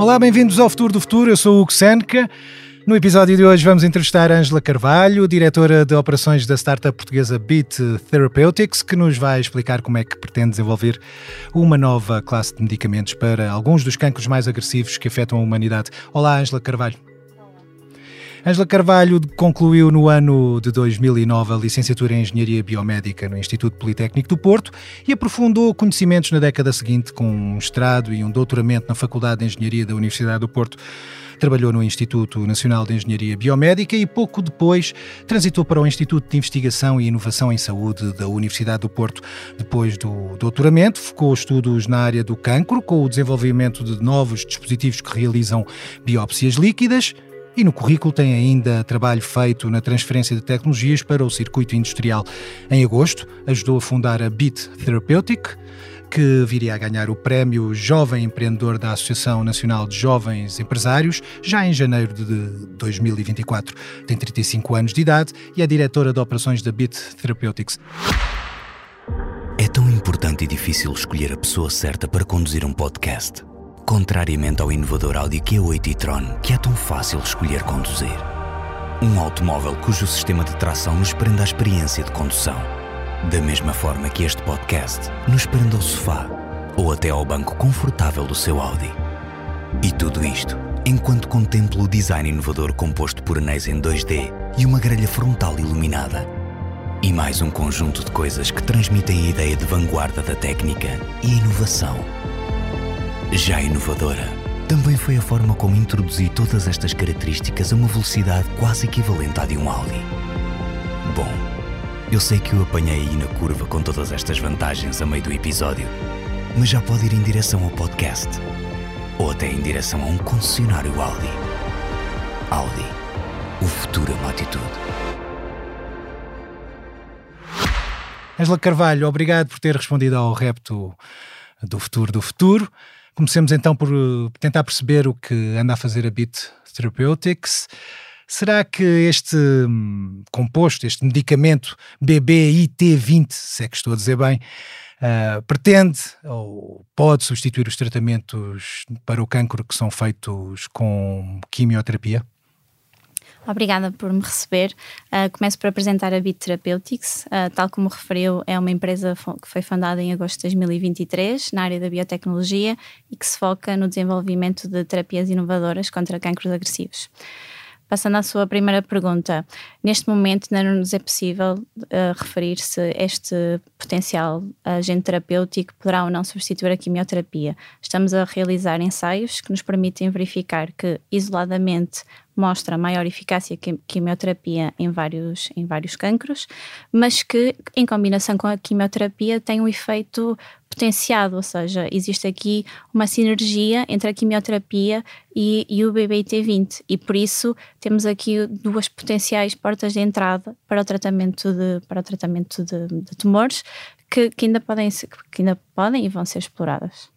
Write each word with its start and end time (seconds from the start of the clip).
Olá, 0.00 0.18
bem-vindos 0.18 0.58
ao 0.58 0.70
Futuro 0.70 0.94
do 0.94 0.98
Futuro. 0.98 1.30
Eu 1.30 1.36
sou 1.36 1.58
o 1.58 1.60
Hugo 1.60 1.70
Seneca. 1.70 2.26
No 2.86 2.96
episódio 2.96 3.36
de 3.36 3.44
hoje 3.44 3.62
vamos 3.62 3.84
entrevistar 3.84 4.32
Ângela 4.32 4.58
Carvalho, 4.58 5.28
diretora 5.28 5.84
de 5.84 5.94
operações 5.94 6.46
da 6.46 6.56
startup 6.56 6.96
portuguesa 6.96 7.38
Beat 7.38 7.76
Therapeutics, 8.10 8.82
que 8.82 8.96
nos 8.96 9.18
vai 9.18 9.40
explicar 9.40 9.82
como 9.82 9.98
é 9.98 10.04
que 10.04 10.16
pretende 10.16 10.52
desenvolver 10.52 10.98
uma 11.54 11.76
nova 11.76 12.22
classe 12.22 12.56
de 12.56 12.62
medicamentos 12.62 13.12
para 13.12 13.50
alguns 13.50 13.84
dos 13.84 13.94
cancros 13.94 14.26
mais 14.26 14.48
agressivos 14.48 14.96
que 14.96 15.06
afetam 15.06 15.38
a 15.38 15.42
humanidade. 15.42 15.90
Olá, 16.14 16.38
Ângela 16.38 16.62
Carvalho. 16.62 17.09
Ângela 18.44 18.64
Carvalho 18.64 19.20
concluiu 19.36 19.90
no 19.90 20.08
ano 20.08 20.60
de 20.62 20.72
2009 20.72 21.52
a 21.52 21.56
licenciatura 21.56 22.14
em 22.14 22.22
Engenharia 22.22 22.62
Biomédica 22.62 23.28
no 23.28 23.36
Instituto 23.36 23.76
Politécnico 23.76 24.30
do 24.30 24.36
Porto 24.38 24.72
e 25.06 25.12
aprofundou 25.12 25.74
conhecimentos 25.74 26.30
na 26.30 26.38
década 26.38 26.72
seguinte 26.72 27.12
com 27.12 27.30
um 27.30 27.54
mestrado 27.56 28.14
e 28.14 28.24
um 28.24 28.30
doutoramento 28.30 28.86
na 28.88 28.94
Faculdade 28.94 29.40
de 29.40 29.44
Engenharia 29.44 29.84
da 29.84 29.94
Universidade 29.94 30.38
do 30.38 30.48
Porto. 30.48 30.78
Trabalhou 31.38 31.70
no 31.70 31.82
Instituto 31.82 32.46
Nacional 32.46 32.86
de 32.86 32.94
Engenharia 32.94 33.36
Biomédica 33.36 33.94
e 33.94 34.06
pouco 34.06 34.40
depois 34.40 34.94
transitou 35.26 35.62
para 35.62 35.80
o 35.80 35.86
Instituto 35.86 36.26
de 36.26 36.38
Investigação 36.38 36.98
e 36.98 37.08
Inovação 37.08 37.52
em 37.52 37.58
Saúde 37.58 38.10
da 38.14 38.26
Universidade 38.26 38.80
do 38.80 38.88
Porto. 38.88 39.20
Depois 39.58 39.98
do 39.98 40.36
doutoramento, 40.38 40.98
focou 40.98 41.34
estudos 41.34 41.86
na 41.86 41.98
área 41.98 42.24
do 42.24 42.36
cancro, 42.36 42.80
com 42.80 43.04
o 43.04 43.08
desenvolvimento 43.08 43.84
de 43.84 44.02
novos 44.02 44.46
dispositivos 44.46 45.02
que 45.02 45.18
realizam 45.18 45.66
biópsias 46.06 46.54
líquidas 46.54 47.14
e 47.60 47.64
no 47.64 47.72
currículo 47.72 48.10
tem 48.10 48.32
ainda 48.32 48.82
trabalho 48.84 49.20
feito 49.20 49.68
na 49.68 49.82
transferência 49.82 50.34
de 50.34 50.40
tecnologias 50.40 51.02
para 51.02 51.22
o 51.22 51.30
circuito 51.30 51.76
industrial. 51.76 52.24
Em 52.70 52.82
agosto, 52.82 53.28
ajudou 53.46 53.76
a 53.76 53.80
fundar 53.82 54.22
a 54.22 54.30
Beat 54.30 54.66
Therapeutic, 54.82 55.58
que 56.10 56.42
viria 56.46 56.74
a 56.74 56.78
ganhar 56.78 57.10
o 57.10 57.14
prémio 57.14 57.74
Jovem 57.74 58.24
Empreendedor 58.24 58.78
da 58.78 58.92
Associação 58.92 59.44
Nacional 59.44 59.86
de 59.86 59.94
Jovens 59.94 60.58
Empresários, 60.58 61.20
já 61.42 61.66
em 61.66 61.74
janeiro 61.74 62.14
de 62.14 62.24
2024. 62.78 63.76
Tem 64.06 64.16
35 64.16 64.74
anos 64.74 64.94
de 64.94 65.02
idade 65.02 65.34
e 65.54 65.62
é 65.62 65.66
diretora 65.66 66.14
de 66.14 66.18
operações 66.18 66.62
da 66.62 66.72
Beat 66.72 66.96
Therapeutics. 67.20 67.78
É 69.58 69.68
tão 69.68 69.88
importante 69.90 70.44
e 70.44 70.46
difícil 70.46 70.90
escolher 70.92 71.30
a 71.34 71.36
pessoa 71.36 71.68
certa 71.68 72.08
para 72.08 72.24
conduzir 72.24 72.64
um 72.64 72.72
podcast. 72.72 73.49
Contrariamente 73.90 74.62
ao 74.62 74.70
inovador 74.70 75.16
Audi 75.16 75.40
Q8 75.40 75.88
e-tron, 75.88 76.38
que 76.44 76.52
é 76.52 76.56
tão 76.56 76.72
fácil 76.76 77.18
escolher 77.18 77.64
conduzir. 77.64 78.16
Um 79.02 79.18
automóvel 79.18 79.74
cujo 79.78 80.06
sistema 80.06 80.44
de 80.44 80.54
tração 80.58 80.94
nos 80.94 81.12
prende 81.12 81.40
à 81.40 81.44
experiência 81.44 82.04
de 82.04 82.12
condução. 82.12 82.54
Da 83.28 83.40
mesma 83.40 83.72
forma 83.72 84.08
que 84.08 84.22
este 84.22 84.40
podcast 84.44 85.10
nos 85.26 85.44
prende 85.44 85.74
ao 85.74 85.82
sofá 85.82 86.30
ou 86.76 86.92
até 86.92 87.08
ao 87.08 87.24
banco 87.24 87.56
confortável 87.56 88.24
do 88.24 88.34
seu 88.34 88.60
Audi. 88.60 88.92
E 89.82 89.90
tudo 89.90 90.24
isto 90.24 90.56
enquanto 90.86 91.26
contemplo 91.26 91.82
o 91.82 91.88
design 91.88 92.28
inovador 92.28 92.72
composto 92.72 93.24
por 93.24 93.38
anéis 93.38 93.66
em 93.66 93.80
2D 93.80 94.32
e 94.56 94.66
uma 94.66 94.78
grelha 94.78 95.08
frontal 95.08 95.58
iluminada. 95.58 96.28
E 97.02 97.12
mais 97.12 97.42
um 97.42 97.50
conjunto 97.50 98.04
de 98.04 98.12
coisas 98.12 98.52
que 98.52 98.62
transmitem 98.62 99.26
a 99.26 99.30
ideia 99.30 99.56
de 99.56 99.64
vanguarda 99.64 100.22
da 100.22 100.36
técnica 100.36 100.90
e 101.24 101.38
inovação. 101.38 101.98
Já 103.32 103.62
inovadora, 103.62 104.28
também 104.68 104.96
foi 104.96 105.16
a 105.16 105.22
forma 105.22 105.54
como 105.54 105.76
introduzi 105.76 106.28
todas 106.28 106.66
estas 106.66 106.92
características 106.92 107.72
a 107.72 107.76
uma 107.76 107.86
velocidade 107.86 108.48
quase 108.58 108.86
equivalente 108.86 109.38
à 109.38 109.46
de 109.46 109.56
um 109.56 109.70
Audi. 109.70 110.00
Bom, 111.14 111.32
eu 112.10 112.18
sei 112.18 112.40
que 112.40 112.56
o 112.56 112.62
apanhei 112.62 113.02
aí 113.02 113.16
na 113.16 113.26
curva 113.38 113.64
com 113.66 113.80
todas 113.80 114.10
estas 114.10 114.40
vantagens 114.40 115.00
a 115.00 115.06
meio 115.06 115.22
do 115.22 115.32
episódio, 115.32 115.86
mas 116.58 116.68
já 116.68 116.80
pode 116.80 117.06
ir 117.06 117.12
em 117.12 117.22
direção 117.22 117.62
ao 117.62 117.70
podcast 117.70 118.28
ou 119.16 119.30
até 119.30 119.46
em 119.46 119.62
direção 119.62 120.02
a 120.02 120.06
um 120.06 120.18
concessionário 120.18 121.00
Audi. 121.00 121.30
Audi. 122.50 122.86
O 123.62 123.66
futuro 123.66 124.12
é 124.12 124.16
uma 124.16 124.30
atitude. 124.30 124.64
Ângela 128.40 128.58
Carvalho, 128.58 129.06
obrigado 129.06 129.48
por 129.48 129.60
ter 129.60 129.76
respondido 129.76 130.16
ao 130.16 130.32
repto 130.32 130.92
do 131.62 131.78
futuro 131.78 132.10
do 132.10 132.20
futuro. 132.20 132.68
Comecemos 133.20 133.52
então 133.52 133.76
por 133.76 133.90
tentar 134.40 134.64
perceber 134.64 135.06
o 135.06 135.12
que 135.12 135.34
anda 135.54 135.74
a 135.74 135.76
fazer 135.76 136.06
a 136.06 136.10
Beat 136.10 136.50
Therapeutics. 136.74 137.68
Será 138.26 138.64
que 138.64 138.82
este 138.82 139.36
hum, 139.36 140.24
composto, 140.32 140.86
este 140.86 141.04
medicamento 141.04 141.76
BBIT20, 142.02 143.26
se 143.30 143.64
é 143.64 143.68
que 143.68 143.76
estou 143.76 143.92
a 143.92 143.96
dizer 143.96 144.16
bem, 144.16 144.40
uh, 145.02 145.42
pretende 145.42 146.00
ou 146.24 146.86
pode 146.96 147.24
substituir 147.24 147.68
os 147.68 147.76
tratamentos 147.76 148.86
para 149.04 149.22
o 149.22 149.26
cancro 149.26 149.66
que 149.66 149.74
são 149.74 149.90
feitos 149.90 150.66
com 150.68 151.42
quimioterapia? 151.50 152.24
Obrigada 153.46 153.90
por 153.90 154.12
me 154.12 154.20
receber. 154.20 154.74
Uh, 155.06 155.30
começo 155.30 155.58
por 155.58 155.68
apresentar 155.68 156.12
a 156.12 156.20
Bit 156.20 156.38
Therapeutics. 156.38 157.26
Uh, 157.26 157.50
tal 157.54 157.70
como 157.70 157.88
referiu, 157.88 158.42
é 158.46 158.58
uma 158.58 158.70
empresa 158.70 159.14
que 159.40 159.48
foi 159.48 159.62
fundada 159.62 160.02
em 160.02 160.12
agosto 160.12 160.36
de 160.36 160.54
2023 160.54 161.52
na 161.52 161.62
área 161.62 161.80
da 161.80 161.88
biotecnologia 161.88 162.76
e 163.10 163.16
que 163.16 163.26
se 163.26 163.38
foca 163.38 163.76
no 163.76 163.88
desenvolvimento 163.88 164.68
de 164.68 164.84
terapias 164.84 165.30
inovadoras 165.30 165.90
contra 165.90 166.20
cancros 166.20 166.52
agressivos. 166.52 167.08
Passando 167.90 168.18
à 168.18 168.22
sua 168.22 168.46
primeira 168.46 168.80
pergunta, 168.82 169.44
neste 169.82 170.08
momento 170.08 170.46
não 170.52 170.62
nos 170.76 170.94
é 170.94 170.98
possível 171.00 171.54
uh, 171.76 171.86
referir-se 172.16 172.92
este 172.96 173.60
potencial 173.76 174.44
agente 174.64 175.02
terapêutico 175.02 175.74
poderá 175.76 176.04
ou 176.04 176.10
não 176.10 176.22
substituir 176.22 176.70
a 176.70 176.76
quimioterapia. 176.76 177.56
Estamos 177.82 178.14
a 178.14 178.22
realizar 178.22 178.80
ensaios 178.80 179.40
que 179.40 179.50
nos 179.50 179.60
permitem 179.60 180.08
verificar 180.08 180.70
que, 180.70 181.00
isoladamente, 181.10 182.04
mostra 182.36 182.78
maior 182.78 183.06
eficácia 183.06 183.56
que 183.56 183.78
quimioterapia 183.86 184.72
em 184.78 184.90
vários, 184.90 185.50
em 185.56 185.66
vários 185.66 185.96
cancros, 185.96 186.46
mas 186.92 187.22
que 187.22 187.54
em 187.76 187.84
combinação 187.84 188.36
com 188.36 188.46
a 188.46 188.56
quimioterapia 188.56 189.40
tem 189.40 189.60
um 189.60 189.68
efeito 189.68 190.36
potenciado, 190.68 191.36
ou 191.36 191.42
seja, 191.42 191.88
existe 191.90 192.26
aqui 192.26 192.64
uma 192.94 193.06
sinergia 193.06 193.84
entre 193.88 194.08
a 194.08 194.14
quimioterapia 194.14 195.04
e, 195.34 195.66
e 195.68 195.84
o 195.84 195.92
BBIT20 195.92 196.82
e 196.88 196.96
por 196.96 197.16
isso 197.16 197.56
temos 197.80 198.06
aqui 198.06 198.46
duas 198.46 198.88
potenciais 198.88 199.54
portas 199.54 199.92
de 199.92 200.00
entrada 200.00 200.56
para 200.68 200.80
o 200.80 200.84
tratamento 200.84 201.52
de, 201.52 201.80
para 201.88 202.00
o 202.00 202.02
tratamento 202.02 202.64
de, 202.64 202.86
de 202.86 203.16
tumores 203.16 203.64
que, 204.08 204.30
que, 204.30 204.46
ainda 204.46 204.60
podem, 204.60 204.88
que 205.30 205.42
ainda 205.42 205.60
podem 205.74 206.04
e 206.04 206.08
vão 206.08 206.24
ser 206.24 206.38
exploradas. 206.38 207.10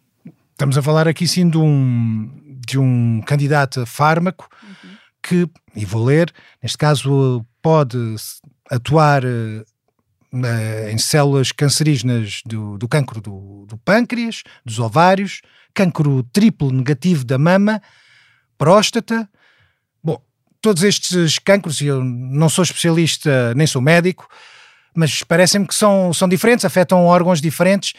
Estamos 0.50 0.76
a 0.76 0.82
falar 0.82 1.06
aqui 1.06 1.26
sim 1.26 1.48
de 1.48 1.58
um, 1.58 2.30
de 2.66 2.78
um 2.78 3.20
candidato 3.22 3.80
a 3.80 3.86
fármaco 3.86 4.48
uhum 4.62 4.93
que, 5.24 5.48
e 5.74 5.84
vou 5.86 6.04
ler, 6.04 6.32
neste 6.62 6.76
caso 6.76 7.44
pode 7.62 7.96
atuar 8.70 9.24
uh, 9.24 9.64
em 10.90 10.98
células 10.98 11.50
cancerígenas 11.50 12.42
do, 12.44 12.76
do 12.76 12.86
cancro 12.86 13.20
do, 13.22 13.64
do 13.66 13.78
pâncreas, 13.78 14.42
dos 14.64 14.78
ovários, 14.78 15.40
cancro 15.72 16.22
triplo 16.24 16.70
negativo 16.70 17.24
da 17.24 17.38
mama, 17.38 17.80
próstata. 18.58 19.28
Bom, 20.02 20.20
todos 20.60 20.82
estes 20.82 21.38
cancros, 21.38 21.80
eu 21.80 22.04
não 22.04 22.50
sou 22.50 22.62
especialista 22.62 23.54
nem 23.54 23.66
sou 23.66 23.80
médico, 23.80 24.28
mas 24.94 25.22
parecem-me 25.22 25.66
que 25.66 25.74
são, 25.74 26.12
são 26.12 26.28
diferentes, 26.28 26.66
afetam 26.66 27.06
órgãos 27.06 27.40
diferentes. 27.40 27.94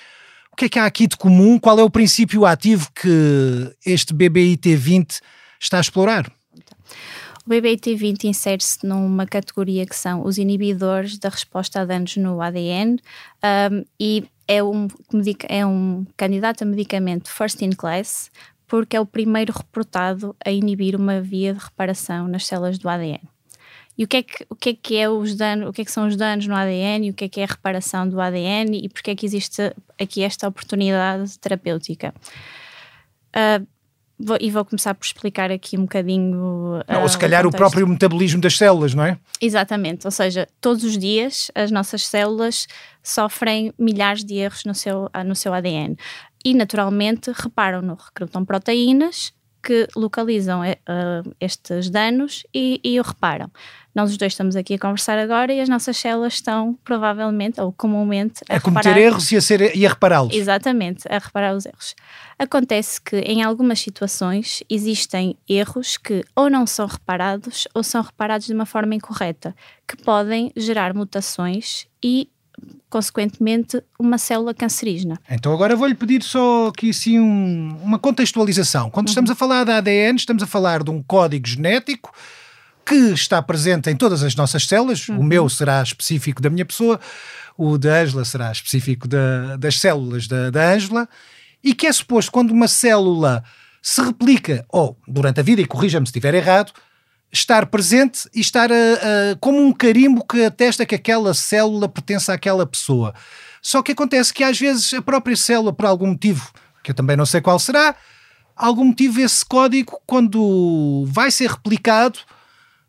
O 0.52 0.56
que 0.56 0.66
é 0.66 0.70
que 0.70 0.80
há 0.80 0.86
aqui 0.86 1.08
de 1.08 1.18
comum? 1.18 1.60
Qual 1.60 1.78
é 1.80 1.84
o 1.84 1.90
princípio 1.90 2.46
ativo 2.46 2.90
que 2.94 3.76
este 3.86 4.14
BBIT20 4.14 5.20
está 5.60 5.80
a 5.80 5.82
explorar? 5.82 6.32
O 7.46 7.50
BBIT20 7.50 8.24
insere-se 8.24 8.86
numa 8.86 9.26
categoria 9.26 9.86
que 9.86 9.96
são 9.96 10.26
os 10.26 10.38
inibidores 10.38 11.20
da 11.20 11.30
resposta 11.30 11.82
a 11.82 11.86
danos 11.86 12.18
no 12.18 12.42
ADN 12.42 12.98
um, 13.72 13.86
e 14.00 14.26
é 14.48 14.64
um, 14.64 14.88
é 15.48 15.66
um 15.66 16.06
candidato 16.18 16.64
a 16.64 16.66
medicamento 16.66 17.30
first 17.30 17.62
in 17.62 17.70
class 17.70 18.32
porque 18.68 18.96
é 18.96 19.00
o 19.00 19.06
primeiro 19.06 19.54
reportado 19.54 20.36
a 20.44 20.52
inibir 20.52 20.96
uma 20.96 21.22
via 21.22 21.54
de 21.54 21.60
reparação 21.60 22.28
nas 22.28 22.48
células 22.48 22.80
do 22.80 22.90
ADN. 22.90 23.22
E 23.98 24.04
o 24.04 24.08
que 24.08 24.18
é 24.18 24.24
que, 24.24 24.46
o 24.50 24.56
que, 24.56 24.70
é, 24.70 24.74
que 24.74 24.98
é 24.98 25.10
os 25.10 25.36
danos, 25.36 25.70
o 25.70 25.74
que 25.74 25.82
é 25.82 25.86
que 25.86 25.92
são 25.92 26.08
os 26.08 26.18
danos 26.18 26.46
no 26.48 26.56
ADN 26.56 27.08
e 27.08 27.10
o 27.12 27.14
que 27.14 27.26
é 27.26 27.30
que 27.30 27.40
é 27.40 27.44
a 27.44 27.48
reparação 27.48 28.08
do 28.08 28.20
ADN 28.20 28.78
e 28.84 28.90
porque 28.90 29.12
é 29.12 29.16
que 29.16 29.26
existe 29.26 29.74
aqui 30.00 30.22
esta 30.22 30.48
oportunidade 30.48 31.40
terapêutica? 31.40 32.14
Uh, 33.30 33.66
Vou, 34.18 34.38
e 34.40 34.50
vou 34.50 34.64
começar 34.64 34.96
por 34.96 35.06
explicar 35.06 35.52
aqui 35.52 35.78
um 35.78 35.82
bocadinho. 35.82 36.82
Não, 36.88 37.02
ou 37.02 37.10
se 37.10 37.18
ah, 37.18 37.20
calhar 37.20 37.46
o, 37.46 37.50
o, 37.50 37.52
próprio 37.52 37.86
metabolismo 37.86 38.40
das 38.40 38.58
células, 38.58 38.94
não 38.94 39.04
é? 39.04 39.18
Exatamente, 39.42 40.08
ou 40.08 40.12
seja, 40.12 40.48
todos 40.62 40.84
os 40.86 40.98
dias 40.98 41.52
as 41.54 41.70
nossas 41.70 42.08
células 42.08 42.66
sofrem 43.04 43.74
milhares 43.78 44.24
de 44.24 44.36
erros 44.36 44.64
no 44.64 44.74
seu, 44.74 45.10
ah, 45.12 45.24
no 45.24 45.36
seu 45.36 45.54
ADN 45.54 45.98
e 46.46 46.54
naturalmente 46.54 47.32
reparam 47.36 47.82
no 47.82 47.96
recrutam 47.96 48.46
proteínas 48.46 49.34
que 49.66 49.88
localizam 49.96 50.62
uh, 50.62 51.36
estes 51.42 51.90
danos 51.90 52.46
e, 52.54 52.80
e 52.84 53.00
o 53.00 53.04
reparam. 53.04 53.50
Nós 53.96 54.12
os 54.12 54.18
dois 54.18 54.34
estamos 54.34 54.56
aqui 54.56 54.76
a 54.76 54.80
conversar 54.80 55.18
agora 55.18 55.52
e 55.52 55.60
as 55.60 55.68
nossas 55.68 55.98
células 55.98 56.34
estão 56.34 56.78
provavelmente 56.84 57.60
ou 57.60 57.72
comumente 57.72 58.44
a, 58.48 58.58
a 58.58 58.62
cometer 58.62 58.96
erros 58.96 59.32
e 59.32 59.38
a, 59.38 59.42
ser, 59.42 59.76
e 59.76 59.86
a 59.86 59.90
repará-los. 59.90 60.36
Exatamente, 60.36 61.08
a 61.10 61.18
reparar 61.18 61.56
os 61.56 61.66
erros. 61.66 61.96
Acontece 62.38 63.02
que 63.02 63.18
em 63.22 63.42
algumas 63.42 63.80
situações 63.80 64.62
existem 64.70 65.36
erros 65.50 65.98
que 65.98 66.24
ou 66.36 66.48
não 66.50 66.68
são 66.68 66.86
reparados 66.86 67.68
ou 67.74 67.82
são 67.82 68.04
reparados 68.04 68.46
de 68.46 68.54
uma 68.54 68.66
forma 68.66 68.94
incorreta, 68.94 69.56
que 69.88 69.98
podem 69.98 70.52
gerar 70.56 70.94
mutações 70.94 71.88
e 72.04 72.30
consequentemente, 72.90 73.84
uma 74.00 74.18
célula 74.18 74.54
cancerígena. 74.54 75.20
Então 75.30 75.54
agora 75.54 75.76
vou-lhe 75.76 75.96
pedir 75.96 76.24
só 76.24 76.68
aqui 76.68 76.92
assim 76.92 77.20
um, 77.20 77.78
uma 77.84 78.00
contextualização. 78.00 78.90
Quando 78.90 79.08
uhum. 79.08 79.12
estamos 79.12 79.32
a 79.32 79.36
falar 79.36 79.64
da 79.64 79.78
ADN, 79.78 80.16
estamos 80.16 80.42
a 80.44 80.48
falar 80.48 80.84
de 80.84 80.92
um 80.92 81.04
código 81.04 81.48
genético 81.48 82.14
que 82.86 82.96
está 82.96 83.42
presente 83.42 83.90
em 83.90 83.96
todas 83.96 84.24
as 84.24 84.36
nossas 84.36 84.66
células. 84.66 85.10
Uhum. 85.10 85.20
O 85.20 85.24
meu 85.24 85.50
será 85.50 85.82
específico 85.82 86.42
da 86.42 86.50
minha 86.50 86.66
pessoa, 86.66 87.00
o 87.58 87.78
da 87.78 88.02
Ângela 88.02 88.24
será 88.24 88.52
específico 88.52 89.08
da, 89.08 89.58
das 89.58 89.80
células 89.80 90.28
da 90.28 90.74
Ângela, 90.74 91.10
e 91.64 91.74
que 91.74 91.88
é 91.88 91.92
suposto 91.92 92.32
quando 92.32 92.52
uma 92.52 92.68
célula 92.68 93.44
se 93.82 94.02
replica, 94.02 94.66
ou 94.70 94.98
durante 95.08 95.40
a 95.40 95.44
vida, 95.44 95.62
e 95.62 95.66
corrija-me 95.66 96.06
se 96.06 96.10
estiver 96.10 96.34
errado, 96.34 96.72
estar 97.32 97.66
presente 97.66 98.30
e 98.34 98.40
estar 98.40 98.72
a, 98.72 98.76
a, 98.76 99.36
como 99.40 99.62
um 99.62 99.74
carimbo 99.74 100.26
que 100.26 100.46
atesta 100.46 100.86
que 100.86 100.96
aquela 100.96 101.34
célula 101.34 101.90
pertence 101.90 102.32
àquela 102.32 102.66
pessoa. 102.66 103.14
Só 103.62 103.82
que 103.82 103.92
acontece 103.92 104.34
que 104.34 104.44
às 104.44 104.60
vezes 104.60 104.94
a 104.94 105.02
própria 105.02 105.36
célula, 105.36 105.74
por 105.74 105.86
algum 105.86 106.08
motivo, 106.08 106.52
que 106.84 106.92
eu 106.92 106.96
também 106.96 107.18
não 107.18 107.26
sei 107.26 107.42
qual 107.42 107.60
será, 107.60 107.96
algum 108.56 108.86
motivo 108.86 109.20
esse 109.20 109.44
código, 109.44 110.00
quando 110.06 111.06
vai 111.08 111.32
ser 111.32 111.50
replicado, 111.50 112.20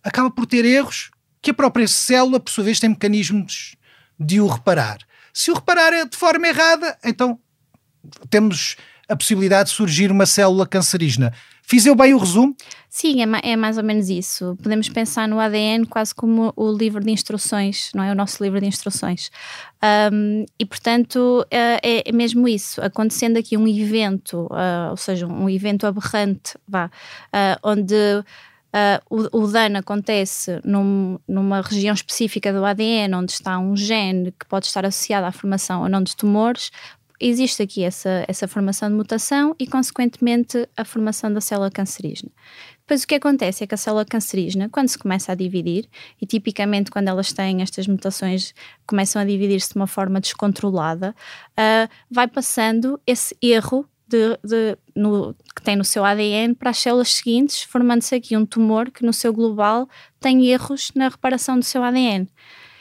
acaba 0.04 0.30
por 0.30 0.46
ter 0.46 0.64
erros 0.64 1.10
que 1.42 1.50
a 1.50 1.54
própria 1.54 1.88
célula, 1.88 2.38
por 2.38 2.50
sua 2.50 2.64
vez, 2.64 2.78
tem 2.78 2.90
mecanismos 2.90 3.76
de 4.18 4.40
o 4.40 4.46
reparar. 4.46 4.98
Se 5.32 5.50
o 5.50 5.54
reparar 5.54 5.92
é 5.92 6.04
de 6.04 6.16
forma 6.16 6.46
errada, 6.46 6.96
então 7.04 7.38
temos 8.30 8.76
a 9.08 9.16
possibilidade 9.16 9.70
de 9.70 9.76
surgir 9.76 10.10
uma 10.10 10.26
célula 10.26 10.66
cancerígena. 10.66 11.32
Fiz 11.68 11.84
eu 11.84 11.96
bem 11.96 12.14
o 12.14 12.18
resumo? 12.18 12.56
Sim, 12.88 13.22
é, 13.22 13.50
é, 13.50 13.56
mais 13.56 13.76
ou 13.76 13.82
menos 13.82 14.08
isso. 14.08 14.56
Podemos 14.62 14.88
pensar 14.88 15.26
no 15.26 15.40
ADN 15.40 15.84
quase 15.84 16.14
como 16.14 16.52
o 16.54 16.70
livro 16.70 17.02
de 17.02 17.10
instruções, 17.10 17.90
não 17.92 18.04
é? 18.04 18.12
O 18.12 18.14
nosso 18.14 18.40
livro 18.40 18.60
de 18.60 18.66
instruções. 18.66 19.32
Um, 20.12 20.46
e, 20.56 20.64
portanto, 20.64 21.44
é, 21.50 22.08
é, 22.08 22.12
mesmo 22.12 22.46
isso. 22.46 22.80
Acontecendo 22.80 23.36
aqui 23.36 23.56
um 23.56 23.66
evento, 23.66 24.46
uh, 24.46 24.90
ou 24.90 24.96
seja, 24.96 25.26
um 25.26 25.50
evento 25.50 25.88
aberrante, 25.88 26.56
vá, 26.68 26.86
uh, 26.86 27.58
onde 27.64 27.96
Uh, 28.74 29.30
o, 29.32 29.44
o, 29.44 29.46
dano 29.46 29.78
acontece 29.78 30.60
num, 30.62 31.18
numa 31.26 31.62
região 31.62 31.94
específica 31.94 32.52
do 32.52 32.62
ADN, 32.62 33.14
onde 33.14 33.32
está 33.32 33.58
um 33.58 33.74
gene 33.74 34.32
que 34.32 34.44
pode 34.44 34.66
estar 34.66 34.84
associado 34.84 35.24
à 35.24 35.32
formação 35.32 35.82
ou 35.82 35.88
não 35.88 36.02
de 36.02 36.14
tumores, 36.14 36.70
existe 37.20 37.62
aqui 37.62 37.82
essa, 37.82 38.24
essa 38.28 38.46
formação 38.48 38.88
de 38.88 38.94
mutação 38.94 39.54
e, 39.58 39.66
consequentemente, 39.66 40.68
a 40.76 40.84
formação 40.84 41.32
da 41.32 41.40
célula 41.40 41.70
cancerígena. 41.70 42.30
Depois, 42.80 43.02
o 43.02 43.06
que 43.06 43.16
acontece 43.16 43.64
é 43.64 43.66
que 43.66 43.74
a 43.74 43.78
célula 43.78 44.04
cancerígena, 44.04 44.68
quando 44.68 44.88
se 44.88 44.98
começa 44.98 45.32
a 45.32 45.34
dividir, 45.34 45.88
e 46.20 46.26
tipicamente 46.26 46.90
quando 46.90 47.08
elas 47.08 47.32
têm 47.32 47.62
estas 47.62 47.88
mutações, 47.88 48.54
começam 48.86 49.20
a 49.20 49.24
dividir-se 49.24 49.70
de 49.70 49.76
uma 49.76 49.88
forma 49.88 50.20
descontrolada, 50.20 51.14
uh, 51.52 51.88
vai 52.10 52.28
passando 52.28 53.00
esse 53.04 53.36
erro 53.42 53.88
de, 54.06 54.38
de, 54.44 54.78
no, 54.94 55.34
que 55.54 55.62
tem 55.62 55.74
no 55.74 55.84
seu 55.84 56.04
ADN 56.04 56.54
para 56.54 56.70
as 56.70 56.78
células 56.78 57.12
seguintes, 57.12 57.62
formando-se 57.62 58.14
aqui 58.14 58.36
um 58.36 58.46
tumor 58.46 58.90
que, 58.90 59.04
no 59.04 59.12
seu 59.12 59.32
global, 59.32 59.88
tem 60.20 60.46
erros 60.46 60.92
na 60.94 61.08
reparação 61.08 61.58
do 61.58 61.64
seu 61.64 61.82
ADN. 61.82 62.28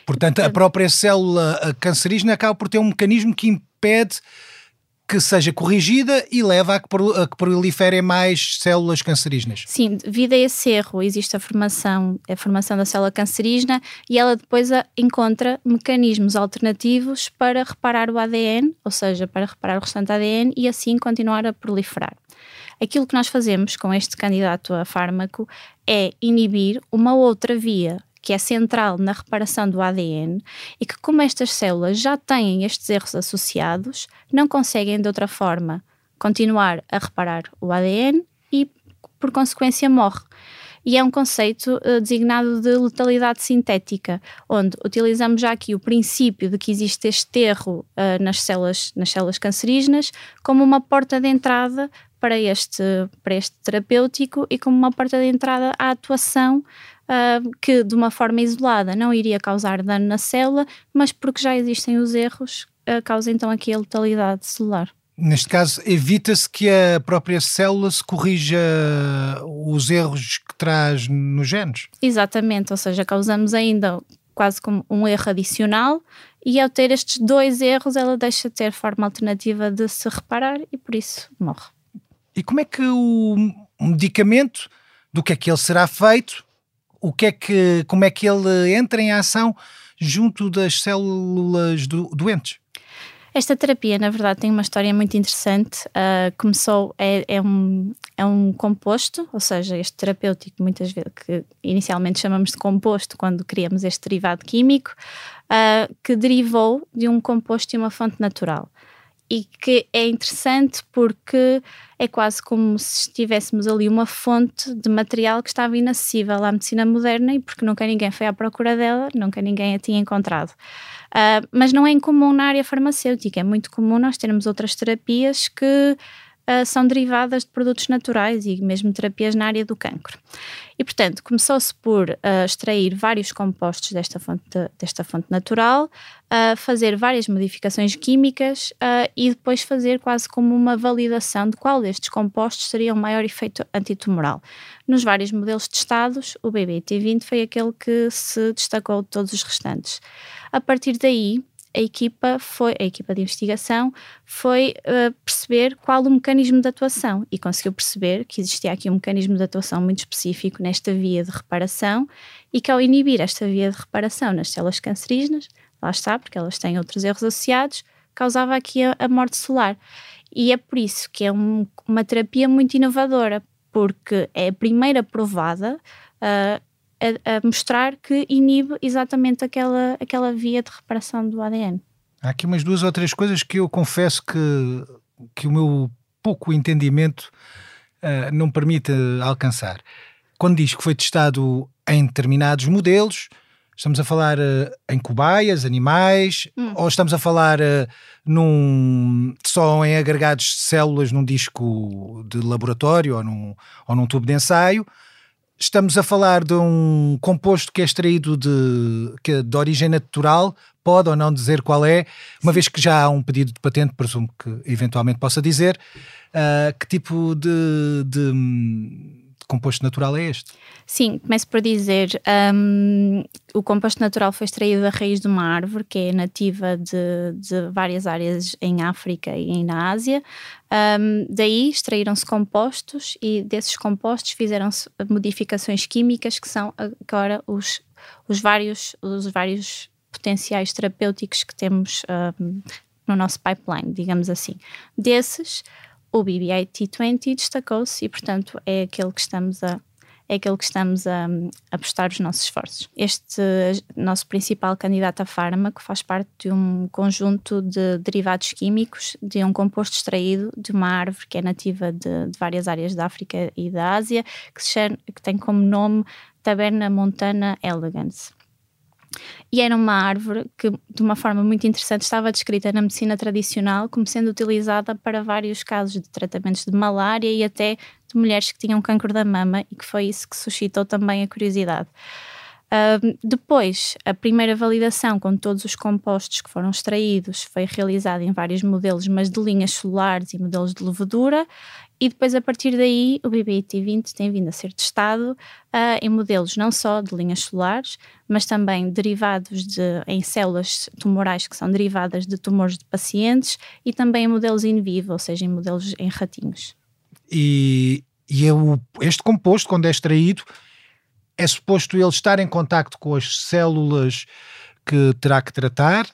Portanto, 0.05 0.39
a 0.39 0.49
própria 0.51 0.87
célula 0.87 1.75
cancerígena 1.79 2.33
acaba 2.33 2.53
por 2.53 2.69
ter 2.69 2.77
um 2.77 2.89
mecanismo 2.89 3.33
que 3.33 3.59
impede 3.85 4.21
que 5.07 5.19
seja 5.19 5.53
corrigida 5.53 6.25
e 6.31 6.41
leva 6.41 6.75
a 6.75 6.79
que, 6.79 6.87
a 7.15 7.27
que 7.27 7.37
proliferem 7.37 8.01
mais 8.01 8.57
células 8.59 9.03
cancerígenas. 9.03 9.63
Sim, 9.67 9.97
devido 9.97 10.33
a 10.33 10.37
esse 10.37 10.71
erro, 10.71 11.03
existe 11.03 11.35
a 11.35 11.39
formação, 11.39 12.19
a 12.27 12.35
formação 12.35 12.75
da 12.75 12.85
célula 12.85 13.11
cancerígena 13.11 13.79
e 14.09 14.17
ela 14.17 14.35
depois 14.35 14.69
encontra 14.97 15.59
mecanismos 15.63 16.35
alternativos 16.35 17.29
para 17.29 17.63
reparar 17.63 18.09
o 18.09 18.17
ADN, 18.17 18.75
ou 18.83 18.89
seja, 18.89 19.27
para 19.27 19.45
reparar 19.45 19.77
o 19.77 19.81
restante 19.81 20.11
ADN 20.11 20.51
e 20.57 20.67
assim 20.67 20.97
continuar 20.97 21.45
a 21.45 21.53
proliferar. 21.53 22.17
Aquilo 22.81 23.05
que 23.05 23.13
nós 23.13 23.27
fazemos 23.27 23.77
com 23.77 23.93
este 23.93 24.17
candidato 24.17 24.73
a 24.73 24.83
fármaco 24.83 25.47
é 25.87 26.11
inibir 26.19 26.81
uma 26.91 27.13
outra 27.13 27.55
via 27.55 28.03
que 28.25 28.33
é 28.33 28.39
central 28.39 28.97
na 28.97 29.11
reparação 29.11 29.69
do 29.69 29.79
ADN 29.79 30.43
e 30.81 30.85
que, 30.85 30.97
como 30.99 31.21
estas 31.21 31.51
células 31.51 31.99
já 31.99 32.17
têm 32.17 32.63
estes 32.63 32.89
erros 32.89 33.13
associados, 33.13 34.07
não 34.33 34.47
conseguem 34.47 34.99
de 34.99 35.07
outra 35.07 35.27
forma 35.27 35.83
continuar 36.17 36.83
a 36.91 36.97
reparar 36.97 37.43
o 37.61 37.71
ADN 37.71 38.25
e, 38.51 38.67
por 39.19 39.31
consequência, 39.31 39.87
morre. 39.87 40.21
E 40.83 40.97
é 40.97 41.03
um 41.03 41.11
conceito 41.11 41.77
uh, 41.77 42.01
designado 42.01 42.61
de 42.61 42.75
letalidade 42.77 43.43
sintética, 43.43 44.19
onde 44.49 44.75
utilizamos 44.83 45.41
já 45.41 45.51
aqui 45.51 45.75
o 45.75 45.79
princípio 45.79 46.49
de 46.49 46.57
que 46.57 46.71
existe 46.71 47.07
este 47.07 47.39
erro 47.41 47.85
uh, 47.95 48.23
nas, 48.23 48.41
células, 48.41 48.91
nas 48.95 49.11
células 49.11 49.37
cancerígenas 49.37 50.11
como 50.43 50.63
uma 50.63 50.81
porta 50.81 51.19
de 51.19 51.27
entrada 51.27 51.91
para 52.19 52.39
este, 52.39 52.83
para 53.23 53.35
este 53.35 53.55
terapêutico 53.63 54.47
e 54.49 54.57
como 54.57 54.75
uma 54.75 54.91
porta 54.91 55.19
de 55.19 55.25
entrada 55.25 55.73
à 55.77 55.91
atuação 55.91 56.63
uh, 57.09 57.51
que 57.61 57.83
de 57.83 57.95
uma 57.95 58.11
forma 58.11 58.41
isolada 58.41 58.95
não 58.95 59.13
iria 59.13 59.39
causar 59.39 59.81
dano 59.81 60.05
na 60.05 60.17
célula, 60.17 60.65
mas 60.93 61.11
porque 61.11 61.41
já 61.41 61.55
existem 61.55 61.97
os 61.97 62.13
erros, 62.13 62.67
uh, 62.87 63.01
causa 63.03 63.31
então 63.31 63.49
aqui 63.49 63.73
a 63.73 63.77
letalidade 63.77 64.45
celular. 64.45 64.89
Neste 65.17 65.47
caso, 65.47 65.81
evita-se 65.85 66.49
que 66.49 66.69
a 66.69 66.99
própria 66.99 67.39
célula 67.39 67.89
se 67.89 68.03
corrija 68.03 68.59
os 69.45 69.89
erros 69.89 70.39
que 70.39 70.53
traz 70.57 71.07
nos 71.07 71.47
genes. 71.47 71.87
Exatamente, 72.01 72.73
ou 72.73 72.77
seja, 72.77 73.05
causamos 73.05 73.53
ainda 73.53 74.01
quase 74.33 74.61
como 74.61 74.85
um 74.89 75.07
erro 75.07 75.29
adicional 75.29 76.03
e 76.45 76.59
ao 76.59 76.69
ter 76.69 76.91
estes 76.91 77.17
dois 77.17 77.61
erros 77.61 77.95
ela 77.95 78.17
deixa 78.17 78.49
de 78.49 78.55
ter 78.55 78.73
forma 78.73 79.05
alternativa 79.07 79.71
de 79.71 79.87
se 79.87 80.09
reparar 80.09 80.59
e 80.69 80.77
por 80.77 80.93
isso 80.93 81.29
morre. 81.39 81.69
E 82.35 82.43
como 82.43 82.59
é 82.59 82.65
que 82.65 82.81
o 82.81 83.35
medicamento, 83.79 84.69
do 85.13 85.23
que 85.23 85.31
é 85.31 85.35
que 85.37 85.49
ele 85.49 85.57
será 85.57 85.87
feito 85.87 86.44
o 87.05 87.13
que 87.13 87.27
é 87.27 87.31
que, 87.31 87.83
como 87.87 88.03
é 88.03 88.09
que 88.09 88.27
ele 88.27 88.73
entra 88.73 88.99
em 88.99 89.11
ação 89.11 89.55
junto 89.99 90.49
das 90.49 90.81
células 90.81 91.85
do, 91.85 92.09
doentes? 92.09 92.57
Esta 93.31 93.55
terapia, 93.55 93.99
na 93.99 94.09
verdade, 94.09 94.39
tem 94.39 94.49
uma 94.49 94.61
história 94.61 94.91
muito 94.91 95.15
interessante. 95.15 95.85
Uh, 95.89 96.33
começou, 96.37 96.95
é, 96.97 97.23
é, 97.27 97.41
um, 97.41 97.93
é 98.17 98.25
um 98.25 98.51
composto, 98.53 99.27
ou 99.31 99.39
seja, 99.39 99.77
este 99.77 99.93
terapêutico, 99.93 100.63
muitas 100.63 100.91
vezes, 100.91 101.11
que 101.13 101.43
inicialmente 101.61 102.19
chamamos 102.19 102.51
de 102.51 102.57
composto 102.57 103.17
quando 103.17 103.45
criamos 103.45 103.83
este 103.83 104.09
derivado 104.09 104.43
químico, 104.43 104.95
uh, 105.43 105.93
que 106.01 106.15
derivou 106.15 106.87
de 106.95 107.07
um 107.07 107.21
composto 107.21 107.75
e 107.75 107.77
uma 107.77 107.91
fonte 107.91 108.15
natural 108.19 108.67
e 109.29 109.43
que 109.43 109.87
é 109.91 110.07
interessante 110.07 110.83
porque 110.91 111.61
é 111.97 112.07
quase 112.07 112.41
como 112.41 112.77
se 112.77 113.07
estivéssemos 113.07 113.67
ali 113.67 113.87
uma 113.87 114.05
fonte 114.05 114.73
de 114.75 114.89
material 114.89 115.41
que 115.41 115.49
estava 115.49 115.75
inacessível 115.77 116.43
à 116.43 116.51
medicina 116.51 116.85
moderna 116.85 117.33
e 117.33 117.39
porque 117.39 117.65
nunca 117.65 117.87
ninguém 117.87 118.11
foi 118.11 118.27
à 118.27 118.33
procura 118.33 118.75
dela, 118.75 119.09
nunca 119.15 119.41
ninguém 119.41 119.75
a 119.75 119.79
tinha 119.79 119.99
encontrado. 119.99 120.51
Uh, 120.51 121.47
mas 121.51 121.71
não 121.73 121.87
é 121.87 121.91
incomum 121.91 122.33
na 122.33 122.45
área 122.45 122.63
farmacêutica, 122.63 123.39
é 123.39 123.43
muito 123.43 123.71
comum 123.71 123.97
nós 123.97 124.17
termos 124.17 124.45
outras 124.45 124.75
terapias 124.75 125.47
que 125.47 125.97
uh, 126.49 126.65
são 126.65 126.87
derivadas 126.87 127.43
de 127.43 127.49
produtos 127.49 127.87
naturais 127.87 128.45
e 128.45 128.61
mesmo 128.61 128.91
terapias 128.93 129.35
na 129.35 129.45
área 129.45 129.65
do 129.65 129.75
cancro. 129.75 130.17
E, 130.77 130.83
portanto, 130.83 131.23
começou-se 131.23 131.73
por 131.75 132.09
uh, 132.09 132.45
extrair 132.45 132.93
vários 132.95 133.31
compostos 133.31 133.91
desta 133.91 134.19
fonte, 134.19 134.43
desta 134.77 135.03
fonte 135.05 135.27
natural, 135.29 135.85
uh, 135.85 136.57
fazer 136.57 136.97
várias 136.97 137.27
modificações 137.27 137.95
químicas 137.95 138.71
uh, 138.73 139.09
e 139.15 139.29
depois 139.29 139.61
fazer 139.61 139.99
quase 139.99 140.27
como 140.27 140.53
uma 140.53 140.75
validação 140.75 141.49
de 141.49 141.55
qual 141.55 141.81
destes 141.81 142.09
compostos 142.09 142.67
seria 142.67 142.93
o 142.93 142.97
maior 142.97 143.23
efeito 143.23 143.65
antitumoral. 143.73 144.41
Nos 144.85 145.03
vários 145.03 145.31
modelos 145.31 145.67
testados, 145.67 146.37
o 146.43 146.51
BBT20 146.51 147.23
foi 147.23 147.41
aquele 147.41 147.71
que 147.71 148.09
se 148.11 148.51
destacou 148.51 149.01
de 149.01 149.07
todos 149.07 149.31
os 149.31 149.43
restantes. 149.43 150.01
A 150.51 150.59
partir 150.59 150.97
daí, 150.97 151.43
a 151.75 151.79
equipa 151.79 152.39
foi, 152.39 152.73
a 152.79 152.83
equipa 152.85 153.13
de 153.13 153.21
investigação 153.21 153.93
foi 154.23 154.73
uh, 154.79 155.13
perceber 155.25 155.75
qual 155.75 156.01
o 156.03 156.09
mecanismo 156.09 156.61
de 156.61 156.69
atuação 156.69 157.27
e 157.29 157.37
conseguiu 157.37 157.73
perceber 157.73 158.23
que 158.23 158.39
existia 158.39 158.71
aqui 158.71 158.89
um 158.89 158.93
mecanismo 158.93 159.35
de 159.35 159.43
atuação 159.43 159.81
muito 159.81 159.99
específico 159.99 160.63
nesta 160.63 160.93
via 160.93 161.23
de 161.23 161.31
reparação 161.31 162.07
e 162.53 162.61
que 162.61 162.71
ao 162.71 162.79
inibir 162.79 163.19
esta 163.19 163.45
via 163.45 163.69
de 163.69 163.77
reparação 163.77 164.31
nas 164.31 164.49
células 164.49 164.79
cancerígenas, 164.79 165.49
lá 165.81 165.89
está, 165.89 166.17
porque 166.17 166.37
elas 166.37 166.57
têm 166.57 166.77
outros 166.77 167.03
erros 167.03 167.23
associados, 167.23 167.83
causava 168.13 168.55
aqui 168.55 168.81
a, 168.81 168.95
a 168.97 169.09
morte 169.09 169.35
solar. 169.35 169.77
E 170.33 170.53
é 170.53 170.57
por 170.57 170.77
isso 170.77 171.09
que 171.11 171.25
é 171.25 171.31
um, 171.31 171.67
uma 171.85 172.05
terapia 172.05 172.47
muito 172.47 172.75
inovadora, 172.75 173.43
porque 173.71 174.29
é 174.33 174.47
a 174.47 174.53
primeira 174.53 175.03
provada 175.03 175.77
uh, 176.21 176.63
a, 176.99 177.37
a, 177.37 177.41
mostrar 177.43 177.95
que 177.97 178.25
inibe 178.29 178.75
exatamente 178.81 179.43
aquela, 179.43 179.97
aquela 179.99 180.33
via 180.33 180.61
de 180.61 180.71
reparação 180.71 181.27
do 181.29 181.41
ADN. 181.41 181.81
Há 182.21 182.29
aqui 182.29 182.45
umas 182.45 182.63
duas 182.63 182.83
ou 182.83 182.91
três 182.91 183.13
coisas 183.13 183.43
que 183.43 183.59
eu 183.59 183.69
confesso 183.69 184.23
que, 184.23 184.83
que 185.35 185.47
o 185.47 185.51
meu 185.51 185.91
pouco 186.23 186.51
entendimento 186.51 187.29
uh, 188.01 188.33
não 188.33 188.49
permite 188.49 188.91
alcançar. 189.21 189.79
Quando 190.37 190.57
diz 190.57 190.73
que 190.73 190.83
foi 190.83 190.95
testado 190.95 191.69
em 191.87 192.05
determinados 192.05 192.65
modelos, 192.65 193.29
estamos 193.75 193.99
a 193.99 194.03
falar 194.03 194.39
uh, 194.39 194.71
em 194.89 194.97
cobaias, 194.97 195.65
animais, 195.65 196.47
hum. 196.57 196.73
ou 196.75 196.87
estamos 196.87 197.13
a 197.13 197.19
falar 197.19 197.59
uh, 197.59 197.87
num, 198.25 199.35
só 199.45 199.85
em 199.85 199.97
agregados 199.97 200.45
de 200.45 200.61
células 200.61 201.11
num 201.11 201.23
disco 201.23 202.23
de 202.27 202.39
laboratório 202.39 203.17
ou 203.17 203.23
num, 203.23 203.55
ou 203.87 203.95
num 203.95 204.07
tubo 204.07 204.25
de 204.25 204.33
ensaio? 204.33 204.85
Estamos 205.57 205.97
a 205.97 206.03
falar 206.03 206.43
de 206.43 206.53
um 206.53 207.17
composto 207.21 207.71
que 207.71 207.81
é 207.81 207.85
extraído 207.85 208.35
de, 208.35 209.15
que, 209.23 209.41
de 209.41 209.57
origem 209.57 209.87
natural, 209.87 210.55
pode 210.83 211.09
ou 211.09 211.15
não 211.15 211.33
dizer 211.33 211.61
qual 211.61 211.85
é, 211.85 212.05
uma 212.43 212.51
vez 212.51 212.67
que 212.67 212.79
já 212.79 213.03
há 213.03 213.09
um 213.09 213.23
pedido 213.23 213.53
de 213.53 213.59
patente, 213.59 213.93
presumo 213.95 214.29
que 214.37 214.61
eventualmente 214.65 215.17
possa 215.17 215.41
dizer, 215.41 215.79
uh, 216.29 216.77
que 216.77 216.85
tipo 216.85 217.33
de, 217.35 218.03
de 218.05 218.31
composto 219.47 219.83
natural 219.83 220.15
é 220.17 220.23
este? 220.23 220.51
Sim, 220.85 221.19
começo 221.19 221.47
por 221.47 221.61
dizer 221.61 222.21
um, 222.53 223.23
o 223.53 223.63
composto 223.63 223.99
natural 223.99 224.31
foi 224.31 224.45
extraído 224.45 224.81
da 224.81 224.89
raiz 224.89 225.19
de 225.19 225.27
uma 225.27 225.43
árvore 225.43 225.83
que 225.83 225.97
é 225.97 226.13
nativa 226.13 226.77
de, 226.77 227.33
de 227.35 227.69
várias 227.71 228.05
áreas 228.07 228.55
em 228.61 228.81
África 228.81 229.35
e 229.35 229.63
na 229.63 229.91
Ásia. 229.91 230.23
Um, 230.99 231.25
daí 231.29 231.69
extraíram-se 231.69 232.25
compostos 232.25 233.17
e 233.21 233.43
desses 233.43 233.75
compostos 233.75 234.31
fizeram-se 234.31 234.89
modificações 235.09 235.85
químicas 235.85 236.39
que 236.39 236.47
são 236.47 236.73
agora 236.77 237.43
os, 237.47 237.81
os, 238.27 238.39
vários, 238.39 238.95
os 239.01 239.27
vários 239.27 239.89
potenciais 240.11 240.73
terapêuticos 240.73 241.43
que 241.43 241.55
temos 241.55 242.03
um, 242.39 242.61
no 243.07 243.15
nosso 243.15 243.39
pipeline, 243.39 243.93
digamos 243.93 244.29
assim. 244.29 244.55
Desses, 244.97 245.63
o 246.15 246.23
BB-8T20 246.23 247.35
destacou-se 247.35 248.05
e, 248.05 248.09
portanto, 248.09 248.59
é 248.65 248.83
aquele 248.83 249.11
que 249.11 249.19
estamos 249.19 249.61
a 249.63 249.81
é 250.27 250.35
aquele 250.35 250.57
que 250.57 250.63
estamos 250.63 251.05
a, 251.05 251.27
a 251.69 251.77
prestar 251.77 252.09
os 252.09 252.19
nossos 252.19 252.41
esforços. 252.45 252.89
Este 252.97 253.43
nosso 253.95 254.25
principal 254.25 254.75
candidato 254.75 255.21
a 255.21 255.25
fármaco 255.25 255.83
faz 255.83 256.01
parte 256.01 256.27
de 256.39 256.51
um 256.51 256.87
conjunto 256.91 257.61
de 257.61 257.99
derivados 257.99 258.51
químicos 258.53 259.15
de 259.21 259.43
um 259.43 259.53
composto 259.53 259.95
extraído 259.95 260.51
de 260.57 260.71
uma 260.71 260.87
árvore 260.87 261.27
que 261.29 261.37
é 261.37 261.43
nativa 261.43 261.91
de, 261.91 262.31
de 262.31 262.39
várias 262.39 262.67
áreas 262.67 262.95
da 262.95 263.05
África 263.05 263.51
e 263.55 263.69
da 263.69 263.93
Ásia, 263.93 264.23
que, 264.23 264.63
chama, 264.63 264.97
que 265.13 265.21
tem 265.21 265.37
como 265.37 265.59
nome 265.59 266.03
Taberna 266.41 266.89
Montana 266.89 267.55
elegans. 267.61 268.33
E 269.51 269.61
era 269.61 269.75
uma 269.75 269.93
árvore 269.93 270.45
que, 270.57 270.69
de 270.69 271.01
uma 271.01 271.15
forma 271.15 271.43
muito 271.43 271.65
interessante, 271.65 272.01
estava 272.01 272.31
descrita 272.31 272.71
na 272.71 272.81
medicina 272.81 273.15
tradicional 273.15 273.87
como 273.89 274.05
sendo 274.05 274.29
utilizada 274.29 274.95
para 274.95 275.23
vários 275.23 275.63
casos 275.63 275.93
de 276.01 276.09
tratamentos 276.09 276.65
de 276.65 276.75
malária 276.75 277.31
e 277.31 277.43
até 277.43 277.75
de 277.75 278.15
mulheres 278.15 278.51
que 278.51 278.59
tinham 278.59 278.81
câncer 278.81 279.13
da 279.13 279.25
mama, 279.25 279.61
e 279.71 279.75
que 279.75 279.85
foi 279.85 280.05
isso 280.05 280.27
que 280.27 280.35
suscitou 280.35 280.85
também 280.85 281.23
a 281.23 281.27
curiosidade. 281.27 281.89
Uh, 282.65 283.17
depois, 283.23 283.95
a 284.03 284.13
primeira 284.13 284.55
validação 284.55 285.19
com 285.19 285.37
todos 285.37 285.63
os 285.63 285.75
compostos 285.75 286.41
que 286.41 286.49
foram 286.49 286.71
extraídos 286.71 287.43
foi 287.43 287.65
realizada 287.65 288.23
em 288.23 288.31
vários 288.31 288.63
modelos, 288.63 289.07
mas 289.07 289.29
de 289.29 289.39
linhas 289.39 289.71
solares 289.71 290.33
e 290.33 290.39
modelos 290.39 290.73
de 290.73 290.83
levedura, 290.83 291.45
e 291.99 292.09
depois, 292.09 292.35
a 292.35 292.41
partir 292.41 292.75
daí, 292.75 293.19
o 293.23 293.29
BBIT20 293.29 294.11
tem 294.11 294.29
vindo 294.29 294.49
a 294.49 294.51
ser 294.51 294.73
testado 294.73 295.31
uh, 295.31 295.99
em 296.01 296.09
modelos 296.09 296.57
não 296.57 296.71
só 296.71 297.01
de 297.01 297.15
linhas 297.15 297.39
solares, 297.39 297.97
mas 298.27 298.45
também 298.45 298.89
derivados 298.89 299.65
de, 299.65 299.81
em 300.05 300.21
células 300.21 300.89
tumorais 300.99 301.47
que 301.47 301.55
são 301.55 301.71
derivadas 301.71 302.27
de 302.27 302.37
tumores 302.37 302.77
de 302.77 302.85
pacientes 302.85 303.57
e 303.85 303.93
também 303.93 304.25
em 304.25 304.27
modelos 304.27 304.65
in 304.65 304.81
vivo, 304.81 305.13
ou 305.13 305.19
seja, 305.19 305.45
em 305.45 305.49
modelos 305.49 305.95
em 305.97 306.09
ratinhos. 306.09 306.75
E, 307.31 308.03
e 308.29 308.45
é 308.45 308.53
o, 308.53 308.77
este 308.99 309.23
composto, 309.23 309.69
quando 309.69 309.85
é 309.85 309.91
extraído, 309.91 310.43
é 311.37 311.47
suposto 311.47 311.95
ele 311.95 312.09
estar 312.09 312.39
em 312.39 312.47
contacto 312.47 312.99
com 312.99 313.15
as 313.15 313.41
células 313.41 314.25
que 314.85 315.13
terá 315.21 315.41
que 315.41 315.53
tratar 315.53 316.07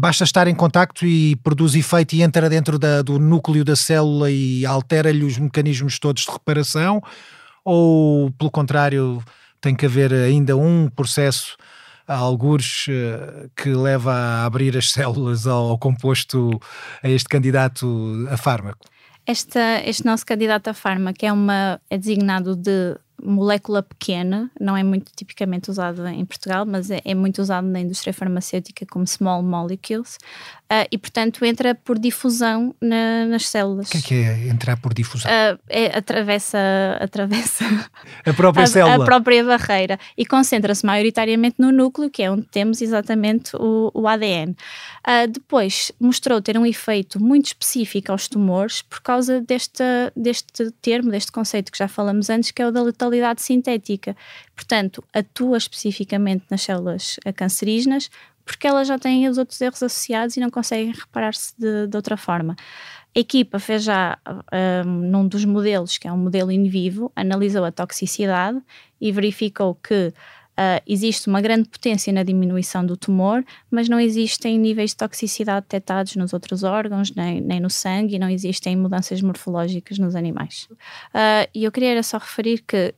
basta 0.00 0.24
estar 0.24 0.48
em 0.48 0.54
contacto 0.54 1.04
e 1.04 1.36
produz 1.36 1.74
efeito 1.74 2.14
e 2.14 2.22
entra 2.22 2.48
dentro 2.48 2.78
da, 2.78 3.02
do 3.02 3.18
núcleo 3.18 3.62
da 3.62 3.76
célula 3.76 4.30
e 4.30 4.64
altera-lhe 4.64 5.24
os 5.24 5.36
mecanismos 5.36 5.98
todos 5.98 6.24
de 6.24 6.30
reparação, 6.30 7.02
ou 7.62 8.30
pelo 8.32 8.50
contrário, 8.50 9.22
tem 9.60 9.74
que 9.74 9.84
haver 9.84 10.10
ainda 10.10 10.56
um 10.56 10.88
processo 10.88 11.54
a 12.08 12.16
algures 12.16 12.86
eh, 12.88 13.50
que 13.54 13.68
leva 13.68 14.12
a 14.12 14.44
abrir 14.46 14.76
as 14.76 14.90
células 14.90 15.46
ao, 15.46 15.68
ao 15.68 15.78
composto 15.78 16.58
a 17.02 17.08
este 17.08 17.28
candidato 17.28 18.26
a 18.30 18.38
fármaco? 18.38 18.86
Esta, 19.26 19.82
este 19.84 20.06
nosso 20.06 20.24
candidato 20.24 20.68
a 20.68 20.74
fármaco 20.74 21.18
é, 21.24 21.30
uma, 21.30 21.78
é 21.90 21.98
designado 21.98 22.56
de 22.56 22.96
molécula 23.22 23.82
pequena, 23.82 24.50
não 24.60 24.76
é 24.76 24.82
muito 24.82 25.12
tipicamente 25.14 25.70
usado 25.70 26.06
em 26.06 26.24
Portugal, 26.24 26.64
mas 26.66 26.90
é, 26.90 27.00
é 27.04 27.14
muito 27.14 27.40
usado 27.40 27.66
na 27.66 27.80
indústria 27.80 28.12
farmacêutica 28.12 28.86
como 28.86 29.06
small 29.06 29.42
molecules 29.42 30.16
uh, 30.70 30.86
e, 30.90 30.98
portanto, 30.98 31.44
entra 31.44 31.74
por 31.74 31.98
difusão 31.98 32.74
na, 32.80 33.26
nas 33.26 33.48
células. 33.48 33.88
O 33.88 33.90
que 33.90 33.98
é, 33.98 34.00
que 34.00 34.14
é 34.14 34.48
entrar 34.48 34.76
por 34.76 34.94
difusão? 34.94 35.30
Uh, 35.30 35.58
é, 35.68 35.96
atravessa, 35.96 36.58
atravessa 37.00 37.64
a 38.24 38.32
própria 38.32 38.64
a, 38.64 38.66
célula. 38.66 39.02
A 39.02 39.04
própria 39.04 39.44
barreira 39.44 39.98
e 40.16 40.24
concentra-se 40.24 40.84
maioritariamente 40.84 41.56
no 41.58 41.70
núcleo, 41.72 42.10
que 42.10 42.22
é 42.22 42.30
onde 42.30 42.42
temos 42.42 42.80
exatamente 42.80 43.56
o, 43.56 43.90
o 43.94 44.08
ADN. 44.08 44.56
Uh, 45.00 45.24
ah, 45.24 45.26
depois 45.26 45.90
mostrou 45.98 46.40
ter 46.42 46.58
um 46.58 46.66
efeito 46.66 47.22
muito 47.22 47.46
específico 47.46 48.12
aos 48.12 48.28
tumores 48.28 48.82
por 48.82 49.00
causa 49.00 49.40
deste, 49.40 49.82
deste 50.14 50.70
termo, 50.82 51.10
deste 51.10 51.32
conceito 51.32 51.72
que 51.72 51.78
já 51.78 51.88
falamos 51.88 52.28
antes, 52.28 52.50
que 52.50 52.60
é 52.60 52.66
o 52.66 52.70
da 52.70 52.82
letalidade 52.82 53.40
sintética. 53.40 54.16
Portanto, 54.54 55.02
atua 55.12 55.56
especificamente 55.56 56.44
nas 56.50 56.62
células 56.62 57.16
cancerígenas 57.34 58.10
porque 58.50 58.66
elas 58.66 58.88
já 58.88 58.98
têm 58.98 59.28
os 59.28 59.38
outros 59.38 59.60
erros 59.60 59.80
associados 59.80 60.36
e 60.36 60.40
não 60.40 60.50
conseguem 60.50 60.90
reparar-se 60.90 61.54
de, 61.56 61.86
de, 61.86 61.96
outra 61.96 62.16
forma. 62.16 62.56
A 63.14 63.18
equipa 63.20 63.60
fez 63.60 63.84
já, 63.84 64.18
um, 64.84 64.90
num 64.90 65.28
dos 65.28 65.44
modelos, 65.44 65.96
que 65.96 66.08
é 66.08 66.12
um 66.12 66.16
modelo 66.16 66.50
in 66.50 66.68
vivo, 66.68 67.12
analisou 67.14 67.64
a 67.64 67.70
toxicidade 67.70 68.60
e 69.00 69.12
verificou 69.12 69.76
que 69.76 70.12
Uh, 70.60 70.82
existe 70.86 71.26
uma 71.26 71.40
grande 71.40 71.70
potência 71.70 72.12
na 72.12 72.22
diminuição 72.22 72.84
do 72.84 72.94
tumor, 72.94 73.42
mas 73.70 73.88
não 73.88 73.98
existem 73.98 74.58
níveis 74.58 74.90
de 74.90 74.98
toxicidade 74.98 75.62
detectados 75.62 76.16
nos 76.16 76.34
outros 76.34 76.62
órgãos, 76.62 77.14
nem, 77.14 77.40
nem 77.40 77.58
no 77.58 77.70
sangue, 77.70 78.16
e 78.16 78.18
não 78.18 78.28
existem 78.28 78.76
mudanças 78.76 79.22
morfológicas 79.22 79.98
nos 79.98 80.14
animais. 80.14 80.68
Uh, 81.14 81.48
e 81.54 81.64
eu 81.64 81.72
queria 81.72 82.02
só 82.02 82.18
referir 82.18 82.62
que 82.66 82.94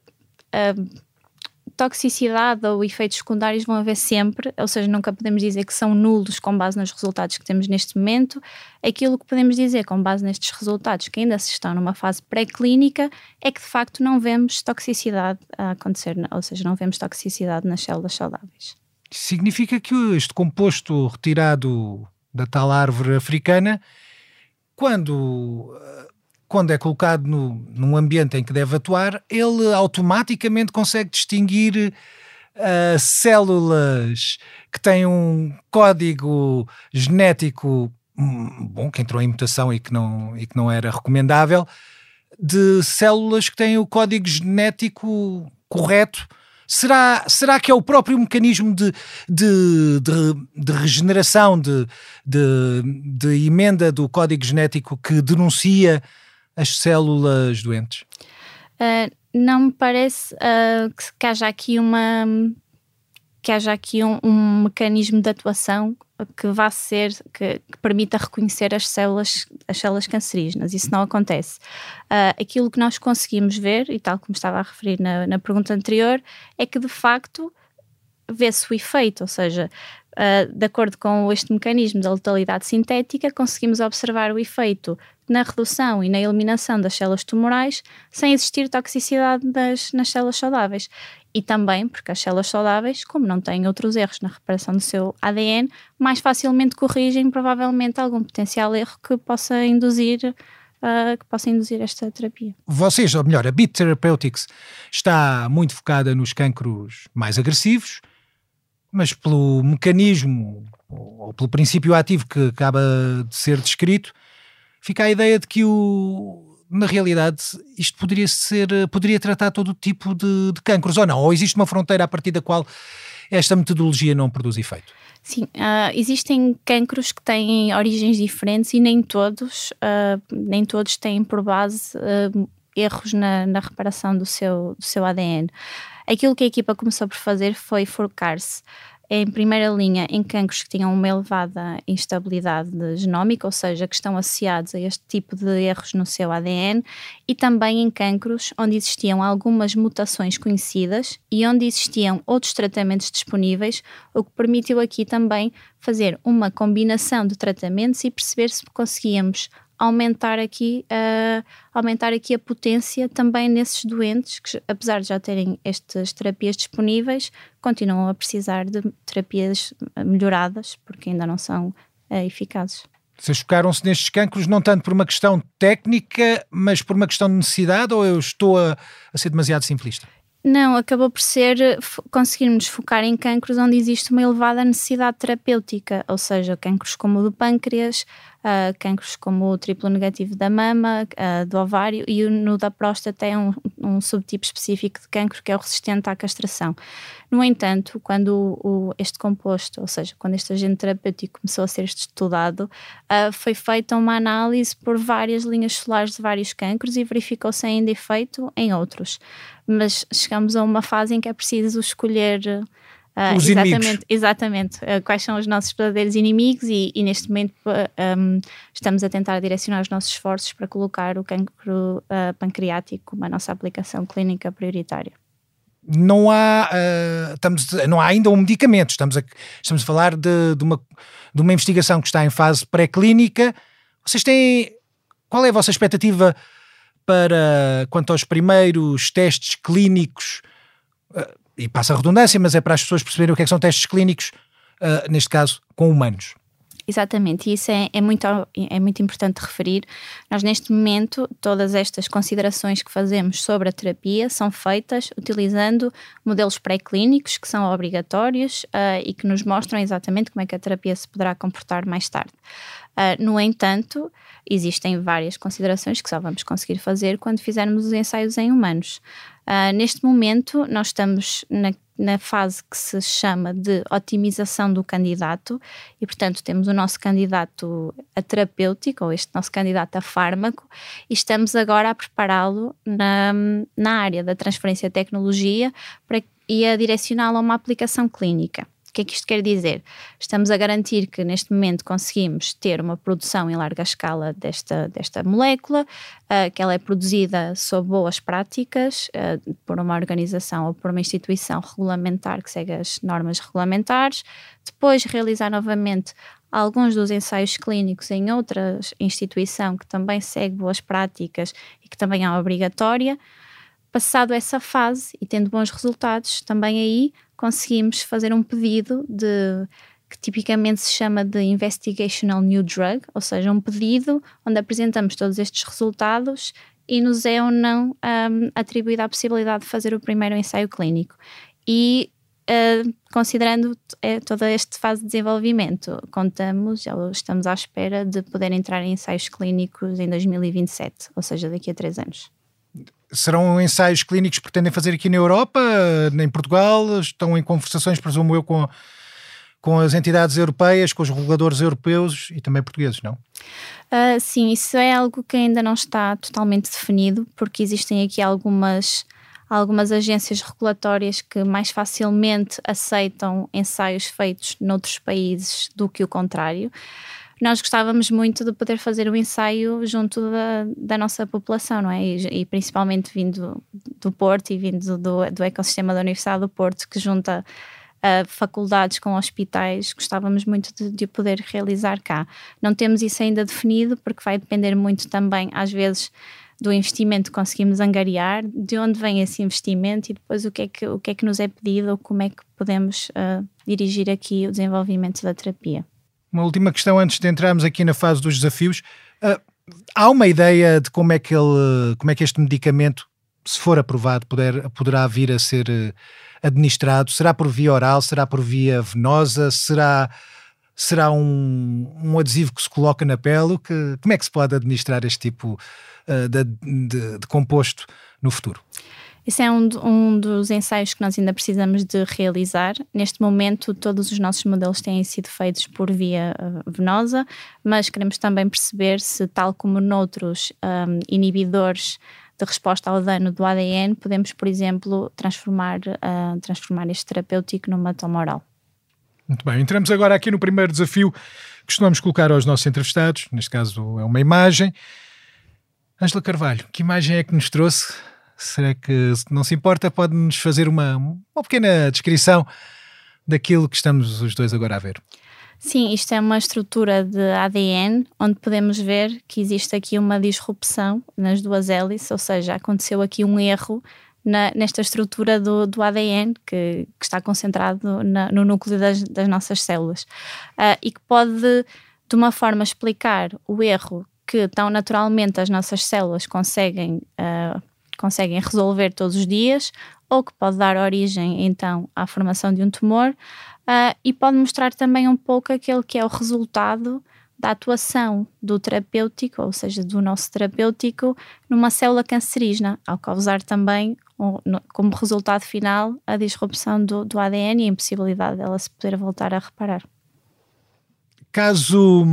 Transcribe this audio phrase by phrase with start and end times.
[1.77, 6.39] toxicidade ou efeitos secundários vão haver sempre, ou seja, nunca podemos dizer que são nulos
[6.39, 8.41] com base nos resultados que temos neste momento.
[8.83, 13.11] Aquilo que podemos dizer com base nestes resultados, que ainda se estão numa fase pré-clínica,
[13.41, 17.81] é que de facto não vemos toxicidade a acontecer, ou seja, não vemos toxicidade nas
[17.81, 18.77] células saudáveis.
[19.11, 23.81] Significa que este composto retirado da tal árvore africana,
[24.75, 25.79] quando
[26.53, 31.95] quando é colocado no, num ambiente em que deve atuar, ele automaticamente consegue distinguir
[32.55, 34.37] uh, células
[34.71, 40.47] que têm um código genético hum, bom, que entrou em mutação e que não, e
[40.47, 41.67] que não era recomendável,
[42.39, 46.29] de células que têm o código genético correto.
[46.69, 48.93] Será, será que é o próprio mecanismo de,
[49.27, 51.87] de, de, de regeneração, de,
[52.27, 56.03] de, de emenda do código genético que denuncia
[56.57, 58.05] as células doentes?
[58.75, 62.25] Uh, não me parece uh, que, que, haja aqui uma
[63.41, 65.97] que haja aqui um, um, mecanismo de atuação
[66.37, 70.73] que vá ser, que, que, permita reconhecer as células, as células cancerígenas.
[70.73, 71.59] Isso não acontece.
[72.05, 75.75] Uh, aquilo que nós conseguimos ver, e tal como estava a referir na, na pergunta
[75.75, 76.23] anterior,
[76.57, 77.53] é que de facto
[78.31, 79.69] vê-se o efeito, ou seja,
[80.13, 84.97] uh, de acordo com este mecanismo da letalidade sintética, conseguimos observar o efeito
[85.29, 90.89] na redução e na eliminação das células tumorais sem existir toxicidade das, nas células saudáveis.
[91.35, 95.15] E também porque as células saudáveis, como não têm outros erros na reparação do seu
[95.21, 100.35] ADN, mais facilmente corrigem provavelmente algum potencial erro que possa induzir
[100.85, 102.57] Uh, que possa induzir esta terapia.
[102.67, 104.49] Vocês, ou melhor, a Beat Therapeutics
[104.91, 108.01] está muito focada nos cancros mais agressivos,
[108.91, 112.81] mas pelo mecanismo ou pelo princípio ativo que acaba
[113.29, 114.13] de ser descrito,
[114.83, 117.43] fica a ideia de que o na realidade
[117.79, 121.19] isto poderia ser poderia tratar todo tipo de, de cancros ou não?
[121.21, 122.67] Ou existe uma fronteira a partir da qual
[123.31, 124.93] esta metodologia não produz efeito?
[125.23, 131.23] Sim, uh, existem cancros que têm origens diferentes e nem todos uh, nem todos têm
[131.23, 135.49] por base uh, erros na, na reparação do seu, do seu ADN.
[136.07, 138.63] Aquilo que a equipa começou por fazer foi focar-se
[139.15, 144.17] em primeira linha em cancros que tinham uma elevada instabilidade genómica, ou seja, que estão
[144.17, 146.83] associados a este tipo de erros no seu ADN,
[147.29, 153.83] e também em cancros onde existiam algumas mutações conhecidas e onde existiam outros tratamentos disponíveis,
[154.15, 159.51] o que permitiu aqui também fazer uma combinação de tratamentos e perceber se conseguíamos
[159.87, 165.59] aumentar aqui, uh, aumentar aqui a potência também nesses doentes que, apesar de já terem
[165.65, 169.75] estas terapias disponíveis, continuam a precisar de terapias
[170.05, 171.75] melhoradas porque ainda não são
[172.09, 172.85] uh, eficazes.
[173.19, 177.35] Vocês focaram-se nestes cancros não tanto por uma questão técnica, mas por uma questão de
[177.35, 178.77] necessidade, ou eu estou a,
[179.13, 180.07] a ser demasiado simplista?
[180.45, 181.79] Não, acabou por ser
[182.11, 187.23] conseguirmos focar em cancros onde existe uma elevada necessidade terapêutica, ou seja, cancros como o
[187.23, 188.05] do pâncreas,
[188.45, 193.27] uh, cancros como o triplo negativo da mama, uh, do ovário e no da próstata
[193.27, 196.75] é um, um, subtipo específico de cancro que é o resistente à castração.
[197.31, 201.69] No entanto, quando o, o, este composto, ou seja, quando este agente terapêutico começou a
[201.69, 202.71] ser estudado,
[203.05, 207.91] uh, foi feita uma análise por várias linhas solares de vários cancros e verificou-se ainda
[207.91, 209.19] efeito em outros.
[209.67, 212.63] Mas chegamos a uma fase em que é preciso escolher
[213.15, 214.05] Uh, os exatamente, inimigos.
[214.09, 214.77] exatamente.
[214.79, 218.41] Uh, quais são os nossos verdadeiros inimigos e, e neste momento uh, um,
[218.73, 222.03] estamos a tentar direcionar os nossos esforços para colocar o cancro
[222.39, 225.13] pancreático como a nossa aplicação clínica prioritária.
[225.85, 226.71] Não há,
[227.35, 229.23] estamos, não há ainda um medicamento, estamos a,
[229.61, 230.81] estamos a falar de, de, uma,
[231.35, 233.55] de uma investigação que está em fase pré-clínica.
[234.07, 234.71] Vocês têm.
[235.29, 236.37] Qual é a vossa expectativa
[237.05, 240.41] para quanto aos primeiros testes clínicos?
[241.57, 243.59] E passa a redundância, mas é para as pessoas perceberem o que, é que são
[243.59, 244.33] testes clínicos,
[244.81, 246.35] uh, neste caso, com humanos.
[246.87, 249.85] Exatamente, e isso é, é, muito, é muito importante referir.
[250.31, 255.93] Nós, neste momento, todas estas considerações que fazemos sobre a terapia são feitas utilizando
[256.25, 260.59] modelos pré-clínicos que são obrigatórios uh, e que nos mostram exatamente como é que a
[260.59, 262.33] terapia se poderá comportar mais tarde.
[262.93, 264.11] Uh, no entanto,
[264.49, 269.01] existem várias considerações que só vamos conseguir fazer quando fizermos os ensaios em humanos.
[269.47, 275.61] Uh, neste momento, nós estamos na, na, fase que se chama de otimização do candidato
[276.01, 280.69] e, portanto, temos o nosso candidato a terapêutico, ou este nosso candidato a fármaco,
[281.11, 283.33] e estamos agora a prepará-lo na,
[283.77, 285.73] na área da transferência de tecnologia
[286.07, 288.67] para, e a direcioná-lo a uma aplicação clínica.
[288.93, 289.83] O que é que isto quer dizer?
[290.21, 295.23] Estamos a garantir que neste momento conseguimos ter uma produção em larga escala desta, desta
[295.23, 295.87] molécula,
[296.25, 301.01] uh, que ela é produzida sob boas práticas uh, por uma organização ou por uma
[301.01, 304.25] instituição regulamentar que segue as normas regulamentares,
[304.63, 306.13] depois realizar novamente
[306.51, 312.27] alguns dos ensaios clínicos em outra instituição que também segue boas práticas e que também
[312.27, 313.19] é obrigatória.
[313.93, 319.69] Passado essa fase e tendo bons resultados, também aí conseguimos fazer um pedido de
[320.09, 325.39] que tipicamente se chama de Investigational New Drug, ou seja, um pedido onde apresentamos todos
[325.39, 326.55] estes resultados
[326.89, 331.15] e nos é ou não um, atribuída a possibilidade de fazer o primeiro ensaio clínico.
[331.69, 332.11] E
[332.49, 338.53] uh, considerando é, toda esta fase de desenvolvimento, contamos, já estamos à espera de poder
[338.53, 342.31] entrar em ensaios clínicos em 2027, ou seja, daqui a três anos
[343.13, 345.61] serão ensaios clínicos que pretendem fazer aqui na Europa,
[346.13, 347.01] em Portugal?
[347.01, 348.69] Estão em conversações, presumo eu, com,
[349.61, 353.13] com as entidades europeias, com os reguladores europeus e também portugueses, não?
[353.13, 359.05] Uh, sim, isso é algo que ainda não está totalmente definido, porque existem aqui algumas
[359.51, 366.73] algumas agências regulatórias que mais facilmente aceitam ensaios feitos noutros países do que o contrário
[367.43, 371.91] nós gostávamos muito de poder fazer o um ensaio junto da, da, nossa população, não
[371.91, 372.01] é?
[372.01, 373.61] E, e, principalmente vindo
[374.01, 377.45] do Porto e vindo do, do ecossistema da Universidade do Porto, que junta
[377.99, 382.29] uh, faculdades com hospitais, gostávamos muito de, de, poder realizar cá.
[382.63, 386.13] Não temos isso ainda definido, porque vai depender muito também, às vezes,
[386.61, 390.69] do investimento que conseguimos angariar, de onde vem esse investimento e depois o que é
[390.69, 394.09] que, o que, é que nos é pedido ou como é que podemos uh, dirigir
[394.09, 395.85] aqui o desenvolvimento da terapia.
[396.33, 398.83] Uma última questão antes de entrarmos aqui na fase dos desafios.
[399.23, 399.39] Uh,
[399.95, 403.07] há uma ideia de como é que ele, como é que este medicamento,
[403.45, 405.93] se for aprovado, poder, poderá vir a ser uh,
[406.43, 407.11] administrado?
[407.11, 408.01] Será por via oral?
[408.01, 409.51] Será por via venosa?
[409.51, 410.09] Será
[410.75, 413.59] será um, um adesivo que se coloca na pele?
[413.59, 415.59] Que, como é que se pode administrar este tipo
[416.09, 417.85] uh, de, de, de composto
[418.23, 418.61] no futuro?
[419.25, 422.75] Esse é um, um, dos ensaios que nós ainda precisamos de realizar.
[422.93, 427.25] Neste momento, todos os nossos modelos têm sido feitos por via uh, venosa,
[427.63, 431.99] mas queremos também perceber se, tal como noutros um, inibidores
[432.37, 437.95] de resposta ao dano do ADN, podemos, por exemplo, transformar, uh, transformar este terapêutico numa
[437.95, 438.43] toma oral.
[439.29, 443.51] Muito bem, entramos agora aqui no primeiro desafio que costumamos colocar aos nossos entrevistados, neste
[443.51, 444.75] caso é uma imagem.
[446.01, 447.95] Ângela Carvalho, que imagem é que nos trouxe
[448.43, 452.47] Será que, se não se importa, pode-nos fazer uma, uma pequena descrição
[453.27, 455.03] daquilo que estamos os dois agora a ver?
[455.59, 461.01] Sim, isto é uma estrutura de ADN onde podemos ver que existe aqui uma disrupção
[461.17, 463.81] nas duas hélices, ou seja, aconteceu aqui um erro
[464.25, 469.29] na, nesta estrutura do, do ADN que, que, está concentrado na, no núcleo das, das
[469.29, 470.03] nossas células
[470.59, 471.65] uh, e que pode,
[472.09, 477.63] de uma forma, explicar o erro que tão naturalmente as nossas células conseguem uh,
[477.97, 479.73] conseguem resolver todos os dias,
[480.09, 484.75] ou que pode dar origem então à formação de um tumor, uh, e pode mostrar
[484.75, 487.03] também um pouco aquele que é o resultado
[487.39, 491.17] da atuação do terapêutico, ou seja, do nosso terapêutico,
[491.51, 493.97] numa célula cancerígena, ao causar também,
[494.73, 499.35] como resultado final, a disrupção do, do ADN e a impossibilidade dela se poder voltar
[499.35, 499.83] a reparar.
[501.33, 502.07] Caso,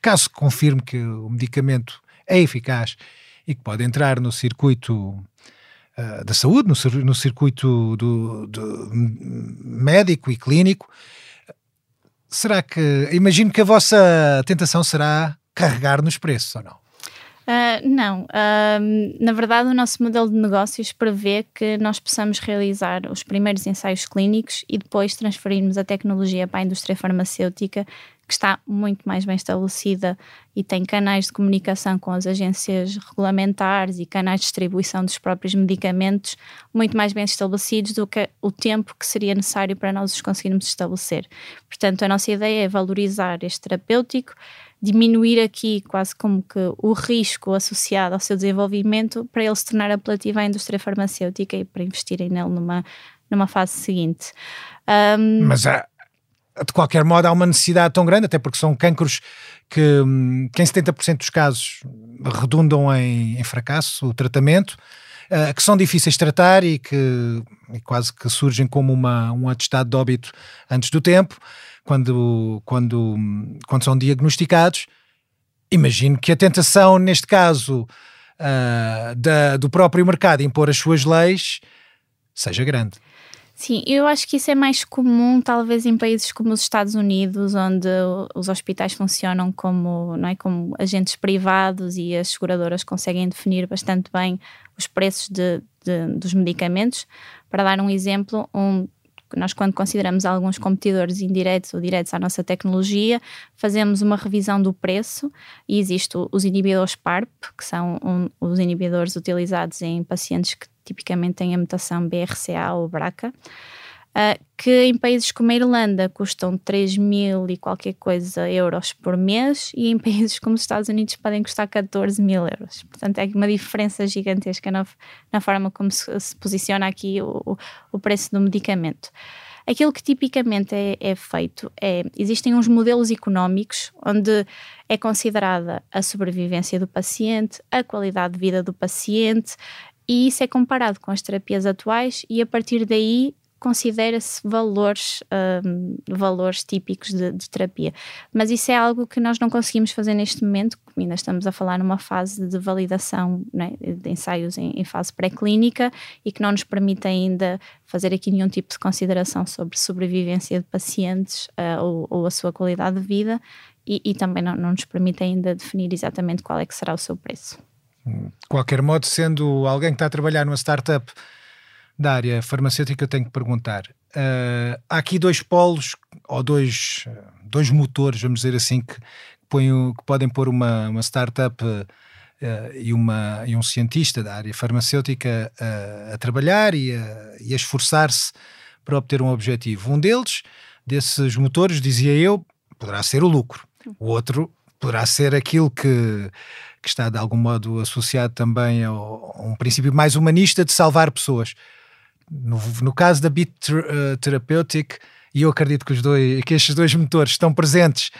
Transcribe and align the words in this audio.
caso 0.00 0.30
confirme 0.30 0.80
que 0.80 0.98
o 1.02 1.28
medicamento 1.28 2.00
é 2.26 2.38
eficaz 2.38 2.96
e 3.48 3.54
que 3.54 3.62
pode 3.62 3.82
entrar 3.82 4.20
no 4.20 4.30
circuito 4.30 4.94
uh, 5.08 6.24
da 6.24 6.34
saúde, 6.34 6.68
no, 6.68 7.04
no 7.04 7.14
circuito 7.14 7.96
do, 7.96 8.46
do, 8.46 8.90
médico 8.92 10.30
e 10.30 10.36
clínico. 10.36 10.88
Será 12.28 12.62
que. 12.62 13.08
Imagino 13.10 13.50
que 13.50 13.62
a 13.62 13.64
vossa 13.64 14.42
tentação 14.44 14.84
será 14.84 15.34
carregar 15.54 16.02
nos 16.02 16.18
preços 16.18 16.54
ou 16.56 16.62
não? 16.62 16.76
Uh, 17.48 17.88
não, 17.88 18.24
uh, 18.24 19.24
na 19.24 19.32
verdade, 19.32 19.70
o 19.70 19.74
nosso 19.74 20.02
modelo 20.02 20.28
de 20.28 20.36
negócios 20.36 20.92
prevê 20.92 21.46
que 21.54 21.78
nós 21.78 21.98
possamos 21.98 22.38
realizar 22.40 23.10
os 23.10 23.22
primeiros 23.22 23.66
ensaios 23.66 24.04
clínicos 24.04 24.66
e 24.68 24.76
depois 24.76 25.16
transferirmos 25.16 25.78
a 25.78 25.84
tecnologia 25.84 26.46
para 26.46 26.60
a 26.60 26.62
indústria 26.64 26.94
farmacêutica 26.94 27.86
que 28.28 28.34
está 28.34 28.60
muito 28.66 29.08
mais 29.08 29.24
bem 29.24 29.34
estabelecida 29.34 30.18
e 30.54 30.62
tem 30.62 30.84
canais 30.84 31.26
de 31.26 31.32
comunicação 31.32 31.98
com 31.98 32.10
as 32.10 32.26
agências 32.26 32.98
regulamentares 32.98 33.98
e 33.98 34.04
canais 34.04 34.40
de 34.40 34.44
distribuição 34.44 35.02
dos 35.02 35.16
próprios 35.16 35.54
medicamentos 35.54 36.36
muito 36.72 36.94
mais 36.94 37.14
bem 37.14 37.24
estabelecidos 37.24 37.92
do 37.92 38.06
que 38.06 38.28
o 38.42 38.52
tempo 38.52 38.94
que 39.00 39.06
seria 39.06 39.34
necessário 39.34 39.74
para 39.74 39.94
nós 39.94 40.12
os 40.12 40.20
conseguirmos 40.20 40.66
estabelecer. 40.66 41.26
Portanto, 41.70 42.02
a 42.02 42.08
nossa 42.08 42.30
ideia 42.30 42.64
é 42.64 42.68
valorizar 42.68 43.42
este 43.42 43.62
terapêutico, 43.62 44.34
diminuir 44.80 45.40
aqui 45.40 45.80
quase 45.88 46.14
como 46.14 46.42
que 46.42 46.60
o 46.76 46.92
risco 46.92 47.54
associado 47.54 48.14
ao 48.14 48.20
seu 48.20 48.36
desenvolvimento 48.36 49.24
para 49.32 49.42
ele 49.42 49.56
se 49.56 49.64
tornar 49.64 49.90
apelativo 49.90 50.38
à 50.38 50.44
indústria 50.44 50.78
farmacêutica 50.78 51.56
e 51.56 51.64
para 51.64 51.82
investirem 51.82 52.28
nele 52.28 52.50
numa, 52.50 52.84
numa 53.30 53.46
fase 53.46 53.72
seguinte. 53.72 54.32
Um, 55.18 55.46
Mas 55.46 55.66
há, 55.66 55.88
de 56.66 56.72
qualquer 56.72 57.04
modo, 57.04 57.26
há 57.26 57.32
uma 57.32 57.46
necessidade 57.46 57.94
tão 57.94 58.04
grande, 58.04 58.26
até 58.26 58.38
porque 58.38 58.58
são 58.58 58.74
cancros 58.74 59.20
que, 59.68 59.80
hum, 59.80 60.48
que 60.52 60.62
em 60.62 60.64
70% 60.64 61.18
dos 61.18 61.30
casos 61.30 61.80
redundam 62.40 62.94
em, 62.94 63.38
em 63.38 63.44
fracasso 63.44 64.06
o 64.06 64.14
tratamento, 64.14 64.76
uh, 65.30 65.52
que 65.54 65.62
são 65.62 65.76
difíceis 65.76 66.14
de 66.14 66.18
tratar 66.18 66.64
e 66.64 66.78
que 66.78 67.42
e 67.72 67.80
quase 67.80 68.12
que 68.12 68.28
surgem 68.30 68.66
como 68.66 68.92
uma, 68.92 69.32
um 69.32 69.48
atestado 69.48 69.90
de 69.90 69.96
óbito 69.96 70.32
antes 70.70 70.90
do 70.90 71.00
tempo, 71.00 71.38
quando, 71.84 72.62
quando, 72.64 73.16
quando 73.66 73.84
são 73.84 73.96
diagnosticados. 73.96 74.86
Imagino 75.70 76.18
que 76.18 76.32
a 76.32 76.36
tentação, 76.36 76.98
neste 76.98 77.26
caso, 77.26 77.82
uh, 77.82 79.14
da, 79.16 79.56
do 79.56 79.68
próprio 79.68 80.04
mercado 80.04 80.42
impor 80.42 80.70
as 80.70 80.78
suas 80.78 81.04
leis 81.04 81.60
seja 82.34 82.64
grande. 82.64 82.98
Sim, 83.60 83.82
eu 83.88 84.06
acho 84.06 84.28
que 84.28 84.36
isso 84.36 84.52
é 84.52 84.54
mais 84.54 84.84
comum, 84.84 85.42
talvez, 85.42 85.84
em 85.84 85.98
países 85.98 86.30
como 86.30 86.52
os 86.52 86.60
Estados 86.60 86.94
Unidos, 86.94 87.56
onde 87.56 87.88
os 88.32 88.48
hospitais 88.48 88.92
funcionam 88.92 89.50
como, 89.50 90.16
não 90.16 90.28
é, 90.28 90.36
como 90.36 90.76
agentes 90.78 91.16
privados 91.16 91.96
e 91.96 92.14
as 92.14 92.28
seguradoras 92.28 92.84
conseguem 92.84 93.28
definir 93.28 93.66
bastante 93.66 94.12
bem 94.12 94.38
os 94.78 94.86
preços 94.86 95.28
de, 95.28 95.60
de 95.84 96.06
dos 96.16 96.34
medicamentos. 96.34 97.04
Para 97.50 97.64
dar 97.64 97.80
um 97.80 97.90
exemplo, 97.90 98.48
um, 98.54 98.86
nós, 99.36 99.52
quando 99.52 99.72
consideramos 99.72 100.24
alguns 100.24 100.58
competidores 100.58 101.20
indiretos 101.20 101.74
ou 101.74 101.80
diretos 101.80 102.14
à 102.14 102.18
nossa 102.18 102.42
tecnologia, 102.42 103.20
fazemos 103.54 104.02
uma 104.02 104.16
revisão 104.16 104.60
do 104.60 104.72
preço 104.72 105.30
e 105.68 105.78
existem 105.78 106.26
os 106.32 106.44
inibidores 106.44 106.94
PARP, 106.94 107.28
que 107.56 107.64
são 107.64 107.98
um, 108.02 108.28
os 108.40 108.58
inibidores 108.58 109.16
utilizados 109.16 109.82
em 109.82 110.02
pacientes 110.02 110.54
que 110.54 110.66
tipicamente 110.84 111.34
têm 111.34 111.54
a 111.54 111.58
mutação 111.58 112.08
BRCA 112.08 112.72
ou 112.72 112.88
BRCA, 112.88 113.32
uh, 114.18 114.44
que 114.56 114.84
em 114.84 114.98
países 114.98 115.30
como 115.30 115.52
a 115.52 115.54
Irlanda 115.54 116.08
custam 116.08 116.58
3 116.58 116.98
mil 116.98 117.48
e 117.48 117.56
qualquer 117.56 117.94
coisa 117.94 118.50
euros 118.50 118.92
por 118.92 119.16
mês 119.16 119.70
e 119.76 119.88
em 119.88 119.98
países 119.98 120.38
como 120.40 120.56
os 120.56 120.62
Estados 120.62 120.88
Unidos 120.88 121.14
podem 121.14 121.42
custar 121.42 121.68
14 121.68 122.20
mil 122.20 122.42
euros. 122.42 122.82
Portanto, 122.82 123.18
é 123.18 123.26
uma 123.32 123.46
diferença 123.46 124.06
gigantesca 124.06 124.70
na, 124.70 124.84
na 125.32 125.40
forma 125.40 125.70
como 125.70 125.90
se, 125.90 126.18
se 126.18 126.34
posiciona 126.34 126.88
aqui 126.88 127.22
o, 127.22 127.56
o 127.92 127.98
preço 127.98 128.32
do 128.32 128.40
medicamento. 128.40 129.10
Aquilo 129.64 129.92
que 129.92 130.02
tipicamente 130.02 130.74
é, 130.74 130.96
é, 130.98 131.14
feito 131.14 131.70
é 131.80 132.02
existem 132.16 132.54
uns 132.54 132.66
modelos 132.66 133.10
económicos 133.10 133.92
onde 134.02 134.46
é 134.88 134.96
considerada 134.96 135.82
a 135.92 136.00
sobrevivência 136.00 136.80
do 136.80 136.88
paciente, 136.88 137.62
a 137.70 137.84
qualidade 137.84 138.32
de 138.32 138.40
vida 138.40 138.62
do 138.62 138.72
paciente, 138.72 139.56
e 140.08 140.28
isso 140.28 140.42
é 140.42 140.46
comparado 140.46 140.98
com 140.98 141.10
as 141.10 141.20
terapias 141.20 141.66
atuais 141.66 142.24
e 142.30 142.40
a 142.40 142.46
partir 142.46 142.86
daí 142.86 143.34
considera-se 143.58 144.40
valores, 144.44 145.22
um, 145.64 145.96
valores 146.08 146.62
típicos 146.62 147.10
de, 147.10 147.32
de, 147.32 147.50
terapia. 147.50 147.92
Mas 148.32 148.50
isso 148.50 148.70
é 148.70 148.76
algo 148.76 149.06
que 149.06 149.20
nós 149.20 149.38
não 149.38 149.50
conseguimos 149.50 149.90
fazer 149.90 150.14
neste 150.14 150.44
momento, 150.44 150.78
ainda 150.96 151.14
estamos 151.14 151.46
a 151.46 151.52
falar 151.52 151.78
numa 151.78 151.98
fase 151.98 152.46
de 152.46 152.58
validação 152.58 153.44
né, 153.52 153.72
de 153.80 154.10
ensaios 154.10 154.56
em, 154.56 154.70
em 154.76 154.84
fase 154.84 155.12
pré-clínica 155.12 155.90
e 156.24 156.30
que 156.30 156.40
não 156.40 156.52
nos 156.52 156.64
permite 156.64 157.06
ainda 157.08 157.60
fazer 157.84 158.14
aqui 158.14 158.30
nenhum 158.30 158.48
tipo 158.48 158.70
de 158.70 158.78
consideração 158.78 159.46
sobre 159.46 159.78
sobrevivência 159.78 160.60
de 160.60 160.66
pacientes 160.66 161.46
uh, 161.58 161.82
ou, 161.82 162.06
ou, 162.10 162.26
a 162.26 162.30
sua 162.30 162.52
qualidade 162.52 163.00
de 163.00 163.06
vida 163.06 163.40
e, 163.86 164.00
e 164.04 164.14
também 164.14 164.42
não, 164.42 164.54
não 164.56 164.70
nos 164.70 164.84
permite 164.84 165.24
ainda 165.24 165.54
definir 165.54 165.92
exatamente 165.92 166.42
qual 166.42 166.58
é 166.58 166.66
que 166.66 166.74
será 166.74 166.94
o 166.94 166.98
seu 166.98 167.16
preço. 167.16 167.58
De 168.04 168.48
qualquer 168.48 168.80
modo, 168.80 169.04
sendo 169.04 169.66
alguém 169.66 169.90
que 169.90 169.96
está 169.96 170.06
a 170.06 170.10
trabalhar 170.10 170.44
numa 170.44 170.56
startup 170.56 171.12
da 171.98 172.12
área 172.12 172.42
farmacêutica, 172.42 173.04
eu 173.04 173.08
tenho 173.08 173.24
que 173.24 173.30
perguntar: 173.30 173.82
uh, 174.14 174.80
há 174.88 174.98
aqui 174.98 175.18
dois 175.18 175.42
polos, 175.42 175.96
ou 176.28 176.42
dois, 176.42 177.06
dois 177.44 177.70
motores, 177.70 178.22
vamos 178.22 178.40
dizer 178.40 178.54
assim, 178.54 178.80
que, 178.80 178.96
põem, 179.48 179.92
que 179.94 180.04
podem 180.04 180.28
pôr 180.28 180.48
uma, 180.48 180.88
uma 180.88 181.02
startup 181.02 181.64
uh, 181.64 181.86
e, 182.74 182.92
uma, 182.92 183.42
e 183.46 183.56
um 183.56 183.62
cientista 183.62 184.22
da 184.22 184.36
área 184.36 184.54
farmacêutica 184.54 185.50
uh, 185.60 186.14
a 186.14 186.18
trabalhar 186.18 186.74
e 186.74 186.94
a, 186.94 187.36
e 187.40 187.52
a 187.52 187.56
esforçar-se 187.56 188.32
para 188.84 188.96
obter 188.96 189.20
um 189.20 189.28
objetivo. 189.28 189.92
Um 189.92 189.98
deles, 189.98 190.42
desses 190.86 191.36
motores, 191.36 191.80
dizia 191.80 192.12
eu, 192.12 192.46
poderá 192.78 193.02
ser 193.02 193.24
o 193.24 193.28
lucro. 193.28 193.66
O 193.98 194.06
outro 194.06 194.52
poderá 194.78 195.04
ser 195.04 195.34
aquilo 195.34 195.70
que, 195.70 196.30
que 196.80 196.88
está 196.88 197.08
de 197.08 197.18
algum 197.18 197.36
modo 197.36 197.80
associado 197.80 198.32
também 198.32 198.84
ao, 198.84 199.34
a 199.36 199.42
um 199.42 199.56
princípio 199.56 199.92
mais 199.92 200.14
humanista 200.14 200.64
de 200.64 200.72
salvar 200.72 201.10
pessoas 201.10 201.54
no, 202.30 202.60
no 202.82 202.92
caso 202.92 203.22
da 203.22 203.30
Beat 203.30 203.52
Therapeutic, 204.20 204.98
e 205.34 205.42
eu 205.42 205.50
acredito 205.50 205.84
que, 205.84 205.92
os 205.92 206.02
dois, 206.02 206.42
que 206.42 206.54
estes 206.54 206.74
dois 206.74 206.94
motores 206.94 207.32
estão 207.32 207.52
presentes 207.52 208.10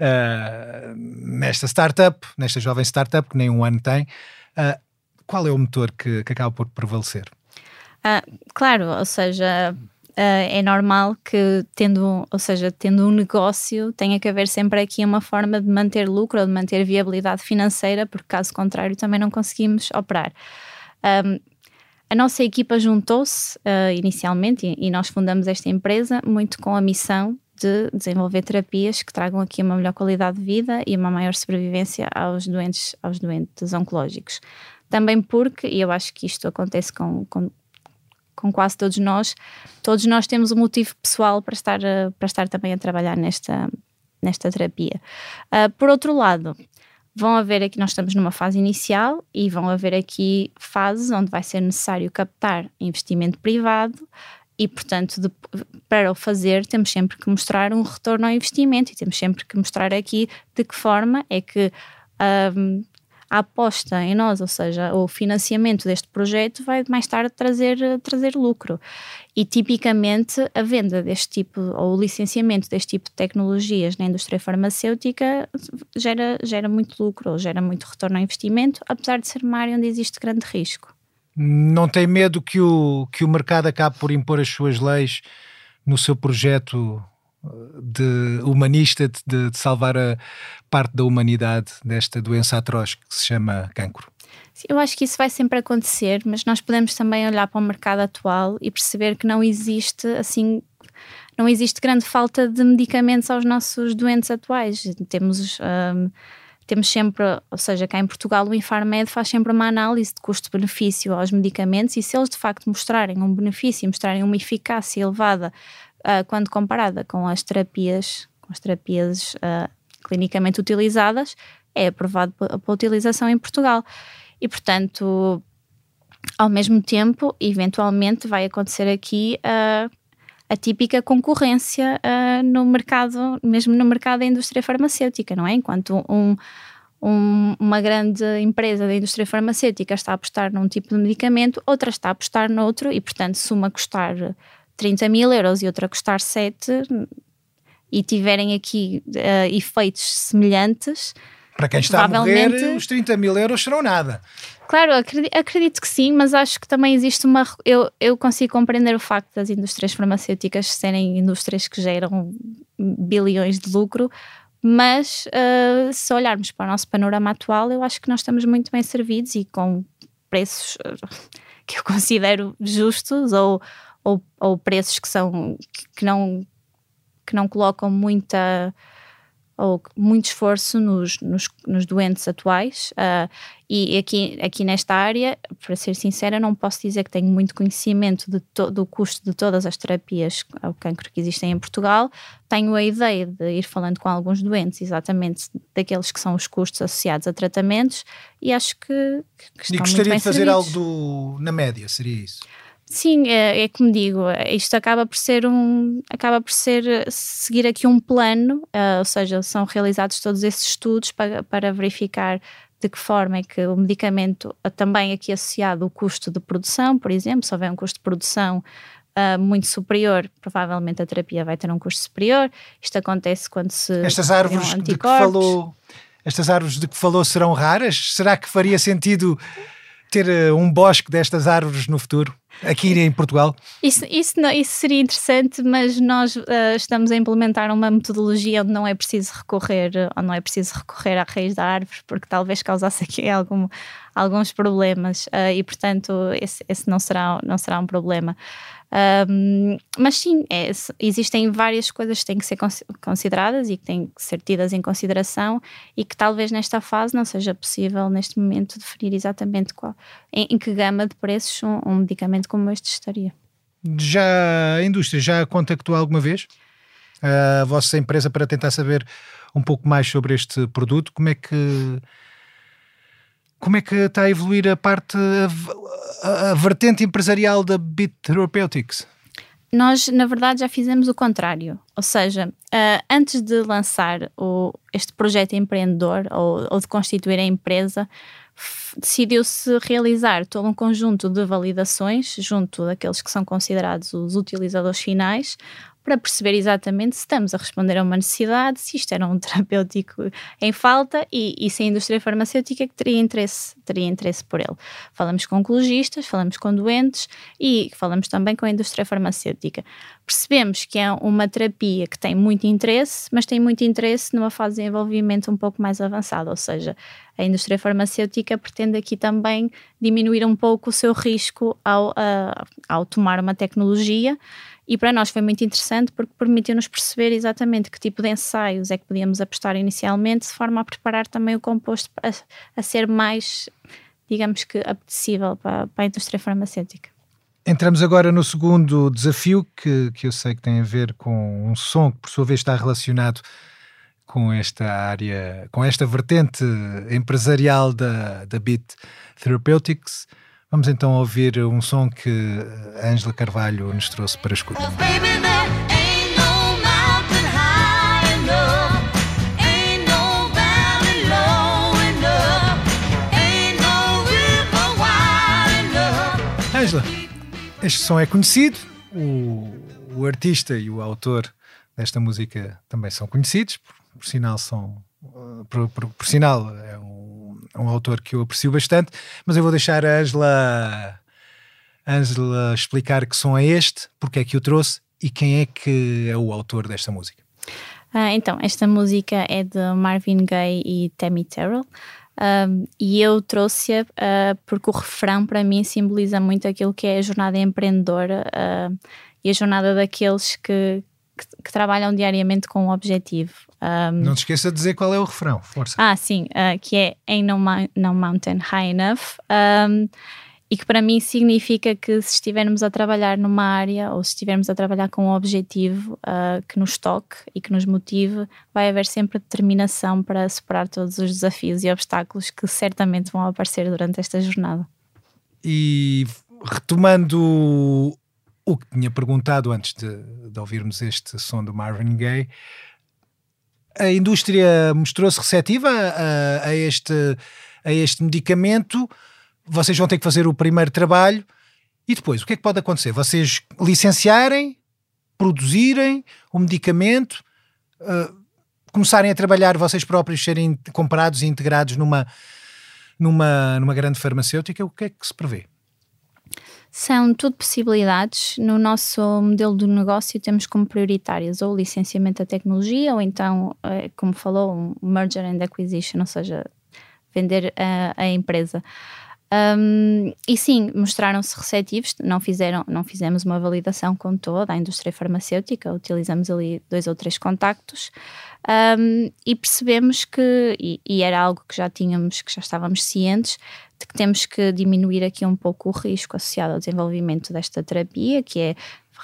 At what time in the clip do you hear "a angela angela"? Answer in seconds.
380.04-382.74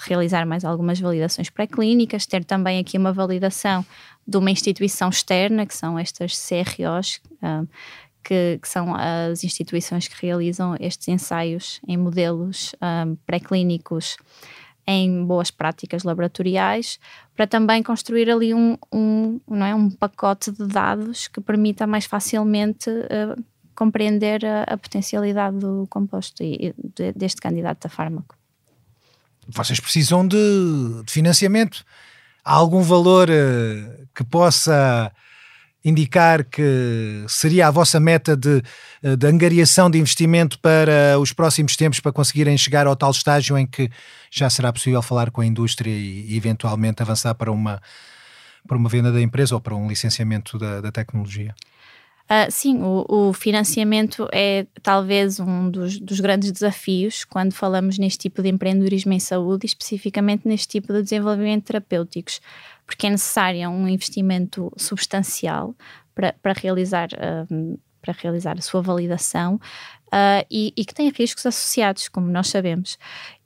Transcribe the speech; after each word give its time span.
realizar 0.06 0.46
mais 0.46 0.64
algumas 0.64 1.00
validações 1.00 1.50
pré-clínicas, 1.50 2.26
ter 2.26 2.44
também 2.44 2.78
aqui 2.78 2.96
uma 2.96 3.12
validação 3.12 3.84
de 4.26 4.36
uma 4.36 4.50
instituição 4.50 5.08
externa, 5.08 5.66
que 5.66 5.74
são 5.74 5.98
estas 5.98 6.32
CROs, 6.48 7.20
um, 7.42 7.66
que, 8.22 8.58
que, 8.60 8.68
são 8.68 8.94
as 8.94 9.44
instituições 9.44 10.08
que 10.08 10.14
realizam 10.24 10.76
estes 10.80 11.08
ensaios 11.08 11.80
em 11.86 11.96
modelos 11.96 12.74
um, 12.80 13.16
pré-clínicos 13.26 14.16
em 14.86 15.24
boas 15.24 15.50
práticas 15.50 16.02
laboratoriais, 16.02 16.98
para 17.36 17.46
também 17.46 17.82
construir 17.82 18.28
ali 18.30 18.52
um, 18.52 18.76
um, 18.92 19.40
não 19.48 19.66
é, 19.66 19.74
um 19.74 19.90
pacote 19.90 20.50
de 20.50 20.66
dados 20.66 21.28
que 21.28 21.40
permita 21.40 21.86
mais 21.86 22.04
facilmente 22.04 22.90
uh, 22.90 23.42
compreender 23.74 24.44
a, 24.44 24.64
a, 24.64 24.76
potencialidade 24.76 25.58
do 25.58 25.86
composto 25.88 26.42
e, 26.42 26.74
de, 26.96 27.12
deste 27.12 27.40
candidato 27.40 27.86
a 27.86 27.88
fármaco. 27.88 28.36
Vocês 29.48 29.80
precisam 29.80 30.26
de, 30.26 30.36
de 31.04 31.12
financiamento? 31.12 31.84
Há 32.44 32.54
algum 32.54 32.82
valor 32.82 33.28
uh, 33.28 34.06
que 34.14 34.24
possa 34.24 35.12
indicar 35.84 36.44
que 36.44 37.24
seria 37.28 37.68
a 37.68 37.70
vossa 37.70 37.98
meta 37.98 38.36
de, 38.36 38.62
de 39.16 39.26
angariação 39.26 39.90
de 39.90 39.98
investimento 39.98 40.58
para 40.58 41.18
os 41.18 41.32
próximos 41.32 41.76
tempos 41.76 42.00
para 42.00 42.12
conseguirem 42.12 42.56
chegar 42.56 42.86
ao 42.86 42.94
tal 42.94 43.10
estágio 43.10 43.58
em 43.58 43.66
que 43.66 43.90
já 44.30 44.48
será 44.48 44.72
possível 44.72 45.02
falar 45.02 45.30
com 45.30 45.40
a 45.40 45.46
indústria 45.46 45.90
e, 45.90 46.32
e 46.32 46.36
eventualmente 46.36 47.02
avançar 47.02 47.34
para 47.34 47.50
uma, 47.50 47.82
para 48.66 48.76
uma 48.76 48.88
venda 48.88 49.10
da 49.10 49.20
empresa 49.20 49.54
ou 49.54 49.60
para 49.60 49.74
um 49.74 49.88
licenciamento 49.88 50.58
da, 50.58 50.80
da 50.80 50.92
tecnologia? 50.92 51.54
Uh, 52.32 52.50
sim, 52.50 52.80
o, 52.82 53.04
o, 53.06 53.32
financiamento 53.34 54.26
é 54.32 54.66
talvez 54.82 55.38
um 55.38 55.68
dos, 55.70 56.00
dos, 56.00 56.18
grandes 56.18 56.50
desafios 56.50 57.24
quando 57.24 57.52
falamos 57.52 57.98
neste 57.98 58.20
tipo 58.20 58.40
de 58.40 58.48
empreendedorismo 58.48 59.12
em 59.12 59.20
saúde, 59.20 59.66
especificamente 59.66 60.48
neste 60.48 60.66
tipo 60.66 60.94
de 60.94 61.02
desenvolvimento 61.02 61.64
terapêuticos 61.64 62.40
porque 62.86 63.06
é 63.06 63.10
necessário 63.10 63.68
um 63.70 63.88
investimento 63.88 64.72
substancial 64.76 65.74
para, 66.14 66.34
para 66.42 66.52
realizar. 66.52 67.08
Um, 67.50 67.76
para 68.00 68.16
realizar 68.18 68.58
a 68.58 68.60
sua 68.60 68.82
validação 68.82 69.60
uh, 70.08 70.44
e, 70.50 70.74
e, 70.76 70.84
que 70.84 70.92
tem 70.92 71.08
riscos 71.08 71.46
associados, 71.46 72.08
como 72.08 72.26
nós 72.26 72.48
sabemos. 72.48 72.98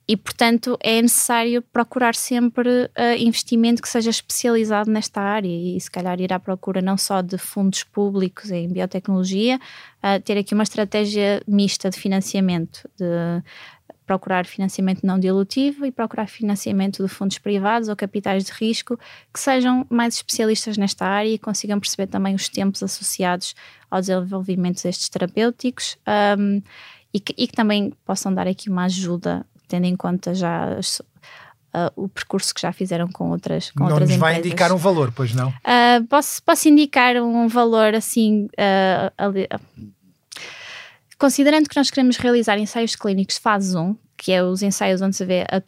E, 0.08 0.16
portanto, 0.16 0.78
é 0.80 1.02
necessário 1.02 1.60
procurar 1.60 2.14
sempre 2.14 2.68
uh, 2.68 3.18
investimento 3.18 3.82
que 3.82 3.88
seja 3.88 4.08
especializado 4.08 4.88
nesta 4.88 5.20
área 5.20 5.48
e, 5.48 5.80
se 5.80 5.90
calhar, 5.90 6.20
ir 6.20 6.32
à 6.32 6.38
procura 6.38 6.80
não 6.80 6.96
só 6.96 7.20
de 7.20 7.36
fundos 7.36 7.82
públicos 7.82 8.52
em 8.52 8.68
biotecnologia, 8.68 9.56
uh, 9.56 10.20
ter 10.22 10.38
aqui 10.38 10.54
uma 10.54 10.62
estratégia 10.62 11.42
mista 11.46 11.90
de 11.90 11.98
financiamento, 11.98 12.88
de 12.96 13.42
procurar 14.06 14.46
financiamento 14.46 15.04
não 15.04 15.18
dilutivo 15.18 15.84
e 15.84 15.90
procurar 15.90 16.28
financiamento 16.28 17.02
de 17.02 17.08
fundos 17.08 17.38
privados 17.38 17.88
ou 17.88 17.96
capitais 17.96 18.44
de 18.44 18.52
risco 18.52 18.96
que 19.34 19.40
sejam 19.40 19.84
mais 19.90 20.14
especialistas 20.14 20.78
nesta 20.78 21.04
área 21.04 21.28
e 21.28 21.38
consigam 21.38 21.80
perceber 21.80 22.06
também 22.06 22.34
os 22.34 22.48
tempos 22.48 22.82
associados 22.82 23.54
ao 23.90 24.00
desenvolvimento 24.00 24.82
destes 24.82 25.08
terapêuticos 25.08 25.98
um, 26.38 26.62
e, 27.12 27.18
que, 27.18 27.34
e, 27.36 27.48
que, 27.48 27.54
também 27.54 27.92
possam 28.04 28.32
dar 28.32 28.46
aqui 28.46 28.70
uma 28.70 28.84
ajuda, 28.84 29.44
tendo 29.66 29.84
em 29.84 29.96
conta 29.96 30.34
já 30.34 30.76
as, 30.76 31.00
Uh, 31.74 32.04
o 32.04 32.08
percurso 32.08 32.54
que 32.54 32.60
já 32.62 32.72
fizeram 32.72 33.06
com 33.06 33.28
outras 33.28 33.70
com 33.70 33.80
Não 33.80 33.90
outras 33.90 34.08
nos 34.08 34.16
empresas. 34.16 34.38
vai 34.38 34.38
indicar 34.38 34.72
um 34.72 34.78
valor, 34.78 35.12
pois 35.14 35.34
não? 35.34 35.48
Uh, 35.48 36.06
posso, 36.08 36.42
posso 36.42 36.66
indicar 36.70 37.16
um 37.16 37.48
valor 37.48 37.94
assim, 37.94 38.46
uh, 38.46 39.12
ali, 39.18 39.46
Considerando 41.18 41.68
que 41.68 41.76
nós 41.76 41.90
queremos 41.90 42.16
realizar 42.16 42.58
ensaios 42.58 42.94
clínicos 42.94 43.38
fase 43.38 43.76
1, 43.76 43.96
que 44.16 44.32
é 44.32 44.42
os 44.42 44.62
ensaios 44.62 45.00
onde 45.00 45.16
se 45.16 45.24
vê 45.24 45.46
a, 45.50 45.60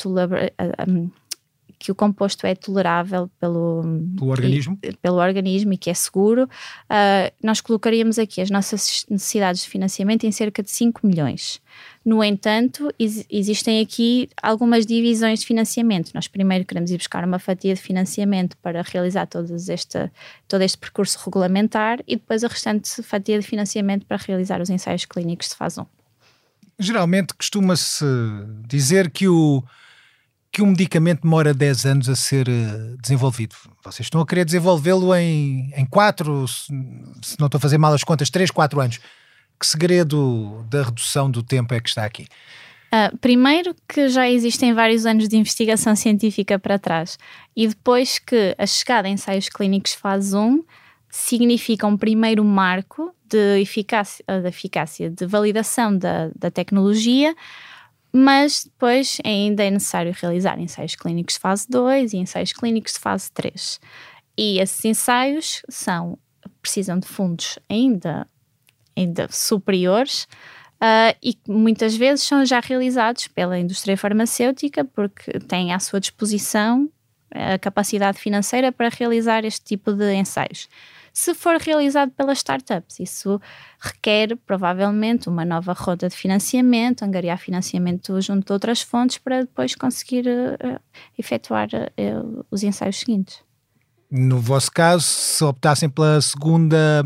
que 1.78 1.92
o 1.92 1.94
composto 1.94 2.46
é 2.46 2.55
tolerável 2.55 3.30
pelo, 3.38 3.82
pelo 4.18 4.30
organismo. 4.30 4.78
E, 4.82 4.92
pelo 4.96 5.16
organismo 5.18 5.72
e 5.72 5.78
que 5.78 5.88
é 5.88 5.94
seguro, 5.94 6.44
uh, 6.44 7.32
nós 7.42 7.61
colocaríamos 7.61 8.18
aqui 8.18 8.40
as 8.40 8.51
nossas 8.51 9.07
necessidades 9.09 9.62
de 9.62 9.68
financiamento 9.70 10.24
em 10.24 10.32
cerca 10.32 10.62
de 10.62 10.70
5 10.70 11.07
milhões. 11.07 11.62
No 12.09 12.24
entanto, 12.24 12.90
ex 12.98 13.26
existem 13.28 13.82
aqui 13.82 14.30
algumas 14.42 14.86
divisões 14.86 15.40
de 15.40 15.46
financiamento. 15.46 16.11
Nós 16.14 16.26
primeiro 16.26 16.64
queremos 16.64 16.90
ir 16.90 16.96
buscar 16.96 17.22
uma 17.22 17.38
fatia 17.38 17.74
de 17.74 17.82
financiamento 17.82 18.56
para 18.62 18.80
realizar 18.80 19.26
todo 19.26 19.54
este, 19.54 20.11
todo 20.48 20.62
este 20.62 20.78
percurso 20.78 21.18
regulamentar 21.22 22.00
e 22.09 22.16
depois 22.16 22.42
a 22.42 22.48
restante 22.48 23.02
fatia 23.02 23.38
de 23.38 23.46
financiamento 23.46 24.06
para 24.06 24.16
realizar 24.16 24.59
os 24.59 24.70
ensaios 24.70 25.04
clínicos 25.04 25.50
de 25.50 25.56
fase 25.56 25.82
1. 25.82 25.86
Geralmente 26.78 27.34
costuma-se 27.34 28.06
dizer 28.66 29.11
que 29.11 29.28
o, 29.28 29.62
que 30.50 30.62
um 30.62 30.68
medicamento 30.68 31.24
demora 31.24 31.52
10 31.52 31.84
anos 31.84 32.09
a 32.09 32.16
ser 32.16 32.48
eh, 32.48 32.96
desenvolvido. 33.02 33.54
Vocês 33.84 34.06
estão 34.06 34.22
a 34.22 34.26
querer 34.26 34.46
desenvolvê-lo 34.46 35.14
em, 35.14 35.74
em 35.76 35.84
4, 35.84 36.48
se, 36.48 36.72
se 37.22 37.38
não 37.38 37.48
estou 37.48 37.59
a 37.59 37.61
fazer 37.61 37.76
mal 37.76 37.92
as 37.92 38.02
contas, 38.02 38.30
3, 38.30 38.50
4 38.50 38.80
anos. 38.80 38.98
Que 39.59 39.66
segredo 39.66 40.64
da 40.70 40.84
redução 40.84 41.30
do 41.30 41.42
tempo 41.42 41.74
é 41.74 41.80
que 41.80 41.88
está 41.88 42.04
aqui? 42.04 42.26
Uh, 42.88 43.14
primeiro 43.18 43.74
que 43.86 44.09
já 44.09 44.28
existem 44.30 44.72
vários 44.72 45.04
anos 45.04 45.28
de 45.28 45.36
investigação 45.36 45.94
científica 45.96 46.59
para 46.59 46.78
trás 46.78 47.18
e 47.54 47.66
depois 47.66 48.18
que 48.18 48.54
a 48.56 48.66
chegada 48.66 49.09
em 49.09 49.12
ensaios 49.12 49.48
clínicos 49.48 49.92
fase 49.92 50.34
1 50.34 50.64
significa 51.11 51.86
um 51.86 51.96
primeiro 51.96 52.44
marco 52.44 53.14
de 53.26 53.61
eficácia, 53.61 54.24
de, 54.26 54.48
eficácia, 54.48 55.11
de 55.11 55.26
validação 55.26 55.96
da, 55.96 56.30
da 56.34 56.50
tecnologia, 56.50 57.34
mas 58.11 58.64
depois 58.64 59.18
ainda 59.22 59.64
é 59.64 59.70
necessário 59.70 60.14
realizar 60.18 60.59
ensaios 60.59 60.94
clínicos 60.94 61.34
de 61.34 61.40
fase 61.40 61.66
2 61.68 62.14
e 62.14 62.16
ensaios 62.16 62.52
clínicos 62.52 62.94
de 62.94 63.00
fase 63.00 63.30
3. 63.32 63.80
E 64.36 64.61
esses 64.61 64.82
ensaios 64.84 65.62
são, 65.68 66.18
precisam 66.62 66.98
de 66.98 67.06
fundos 67.06 67.59
ainda 67.68 68.26
ainda 68.99 69.28
superiores 69.30 70.24
uh, 70.82 71.16
e 71.22 71.38
muitas 71.46 71.96
vezes 71.96 72.26
são 72.26 72.44
já 72.44 72.61
realizados 72.61 73.28
pela 73.28 73.59
indústria 73.59 73.96
farmacêutica 73.96 74.84
porque 74.84 75.38
têm 75.40 75.72
à 75.72 75.78
sua 75.78 76.01
disposição 76.01 76.88
a 77.30 77.59
capacidade 77.59 78.18
financeira 78.18 78.72
para 78.72 78.88
realizar 78.88 79.44
este 79.44 79.64
tipo 79.64 79.92
de 79.92 80.14
ensaios. 80.14 80.68
Se 81.12 81.34
for 81.34 81.57
realizado 81.61 82.11
pelas 82.12 82.38
startups, 82.38 83.01
isso 83.01 83.40
requer 83.80 84.36
provavelmente 84.46 85.28
uma 85.28 85.44
nova 85.44 85.72
roda 85.72 86.09
de 86.09 86.14
financiamento, 86.14 87.03
angariar 87.03 87.38
financiamento 87.38 88.20
junto 88.20 88.46
de 88.46 88.53
outras 88.53 88.80
fontes 88.80 89.18
para 89.18 89.40
depois 89.40 89.74
conseguir 89.74 90.26
uh, 90.28 90.80
efetuar 91.18 91.68
uh, 91.68 92.46
os 92.51 92.62
ensaios 92.62 93.01
seguintes. 93.01 93.42
No 94.11 94.38
vosso 94.38 94.70
caso, 94.70 95.05
se 95.05 95.44
optassem 95.44 95.90
pela 95.90 96.20
segunda 96.20 97.05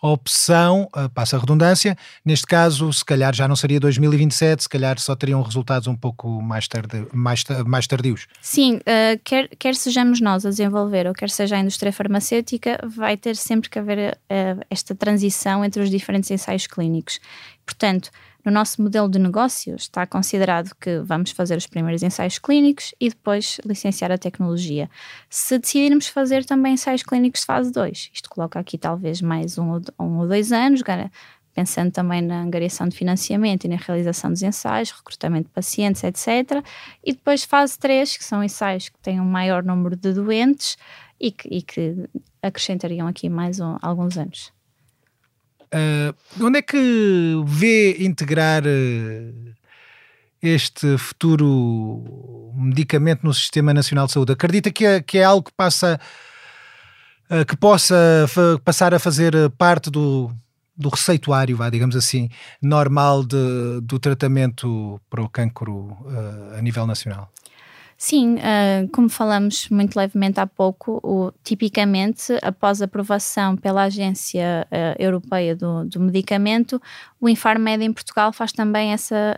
opção, 0.00 0.88
uh, 0.96 1.08
passa 1.10 1.36
a 1.36 1.40
redundância, 1.40 1.96
neste 2.24 2.46
caso, 2.46 2.92
se 2.92 3.04
calhar 3.04 3.34
já 3.34 3.48
não 3.48 3.56
seria 3.56 3.80
2027, 3.80 4.62
se 4.62 4.68
calhar 4.68 4.98
só 4.98 5.16
teriam 5.16 5.42
resultados 5.42 5.88
um 5.88 5.96
pouco 5.96 6.40
mais, 6.40 6.68
tarde, 6.68 7.06
mais, 7.12 7.44
mais 7.66 7.86
tardios. 7.86 8.26
Sim, 8.40 8.76
uh, 8.76 9.20
quer, 9.24 9.48
quer 9.58 9.74
sejamos 9.74 10.20
nós 10.20 10.46
a 10.46 10.50
desenvolver 10.50 11.06
ou 11.06 11.12
quer 11.12 11.30
seja 11.30 11.56
a 11.56 11.60
indústria 11.60 11.92
farmacêutica, 11.92 12.78
vai 12.86 13.16
ter 13.16 13.36
sempre 13.36 13.68
que 13.68 13.78
haver 13.78 14.12
uh, 14.14 14.64
esta 14.70 14.94
transição 14.94 15.64
entre 15.64 15.82
os 15.82 15.90
diferentes 15.90 16.30
ensaios 16.30 16.66
clínicos. 16.66 17.20
Portanto, 17.66 18.10
no 18.48 18.54
nosso 18.54 18.80
modelo 18.80 19.10
de 19.10 19.18
negócio 19.18 19.76
está 19.76 20.06
considerado 20.06 20.74
que 20.80 21.00
vamos 21.00 21.32
fazer 21.32 21.56
os 21.58 21.66
primeiros 21.66 22.02
ensaios 22.02 22.38
clínicos 22.38 22.94
e 22.98 23.10
depois 23.10 23.60
licenciar 23.62 24.10
a 24.10 24.16
tecnologia. 24.16 24.88
Se 25.28 25.58
decidirmos 25.58 26.08
fazer 26.08 26.46
também 26.46 26.72
ensaios 26.72 27.02
clínicos 27.02 27.40
de 27.40 27.46
fase 27.46 27.70
2, 27.70 28.10
isto 28.14 28.30
coloca 28.30 28.58
aqui 28.58 28.78
talvez 28.78 29.20
mais 29.20 29.58
um, 29.58 29.78
ou 29.98 30.26
dois 30.26 30.50
anos, 30.50 30.80
pensando 31.54 31.92
também 31.92 32.22
na 32.22 32.40
angariação 32.40 32.88
de 32.88 32.96
financiamento 32.96 33.64
e 33.64 33.68
na 33.68 33.76
realização 33.76 34.30
dos 34.30 34.42
ensaios, 34.42 34.92
recrutamento 34.92 35.48
de 35.48 35.52
pacientes, 35.52 36.02
etc. 36.02 36.64
E 37.04 37.12
depois 37.12 37.44
fase 37.44 37.78
3, 37.78 38.16
que 38.16 38.24
são 38.24 38.42
ensaios 38.42 38.88
que 38.88 38.98
têm 39.00 39.20
um 39.20 39.26
maior 39.26 39.62
número 39.62 39.94
de 39.94 40.14
doentes 40.14 40.78
e 41.20 41.30
que, 41.30 41.48
e 41.50 41.60
que 41.60 42.08
acrescentariam 42.42 43.06
aqui 43.06 43.28
mais 43.28 43.60
um, 43.60 43.76
alguns 43.82 44.16
anos. 44.16 44.57
Uh, 45.74 46.44
onde 46.44 46.58
é 46.58 46.62
que 46.62 47.42
vê 47.44 47.96
integrar 48.02 48.62
uh, 48.64 49.54
este 50.42 50.96
futuro 50.96 52.52
medicamento 52.54 53.22
no 53.22 53.34
Sistema 53.34 53.74
Nacional 53.74 54.06
de 54.06 54.12
Saúde? 54.12 54.32
Acredita 54.32 54.70
que 54.70 54.86
é, 54.86 55.02
que 55.02 55.18
é 55.18 55.24
algo 55.24 55.44
que 55.44 55.52
passa 55.54 56.00
uh, 57.30 57.44
que 57.44 57.56
possa 57.56 57.96
passar 58.64 58.94
a 58.94 58.98
fazer 58.98 59.34
parte 59.58 59.90
do, 59.90 60.30
do 60.74 60.88
receituário, 60.88 61.56
vá, 61.56 61.68
digamos 61.68 61.96
assim, 61.96 62.30
normal 62.62 63.22
de, 63.22 63.80
do 63.82 63.98
tratamento 63.98 64.98
para 65.10 65.22
o 65.22 65.28
cancro 65.28 65.96
a 66.56 66.62
nível 66.62 66.86
nacional? 66.86 67.30
Sim, 68.00 68.36
uh, 68.36 68.88
como 68.92 69.08
falamos 69.08 69.68
muito 69.70 69.96
levemente 69.96 70.38
há 70.38 70.46
pouco, 70.46 71.00
o, 71.02 71.32
tipicamente, 71.42 72.32
após 72.42 72.80
aprovação 72.80 73.56
pela 73.56 73.82
Agência 73.82 74.68
uh, 74.70 75.02
Europeia 75.02 75.56
do, 75.56 75.84
do, 75.84 75.98
Medicamento, 75.98 76.80
o 77.20 77.28
Infarmed 77.28 77.84
em 77.84 77.92
Portugal 77.92 78.32
faz 78.32 78.52
também 78.52 78.92
essa 78.92 79.36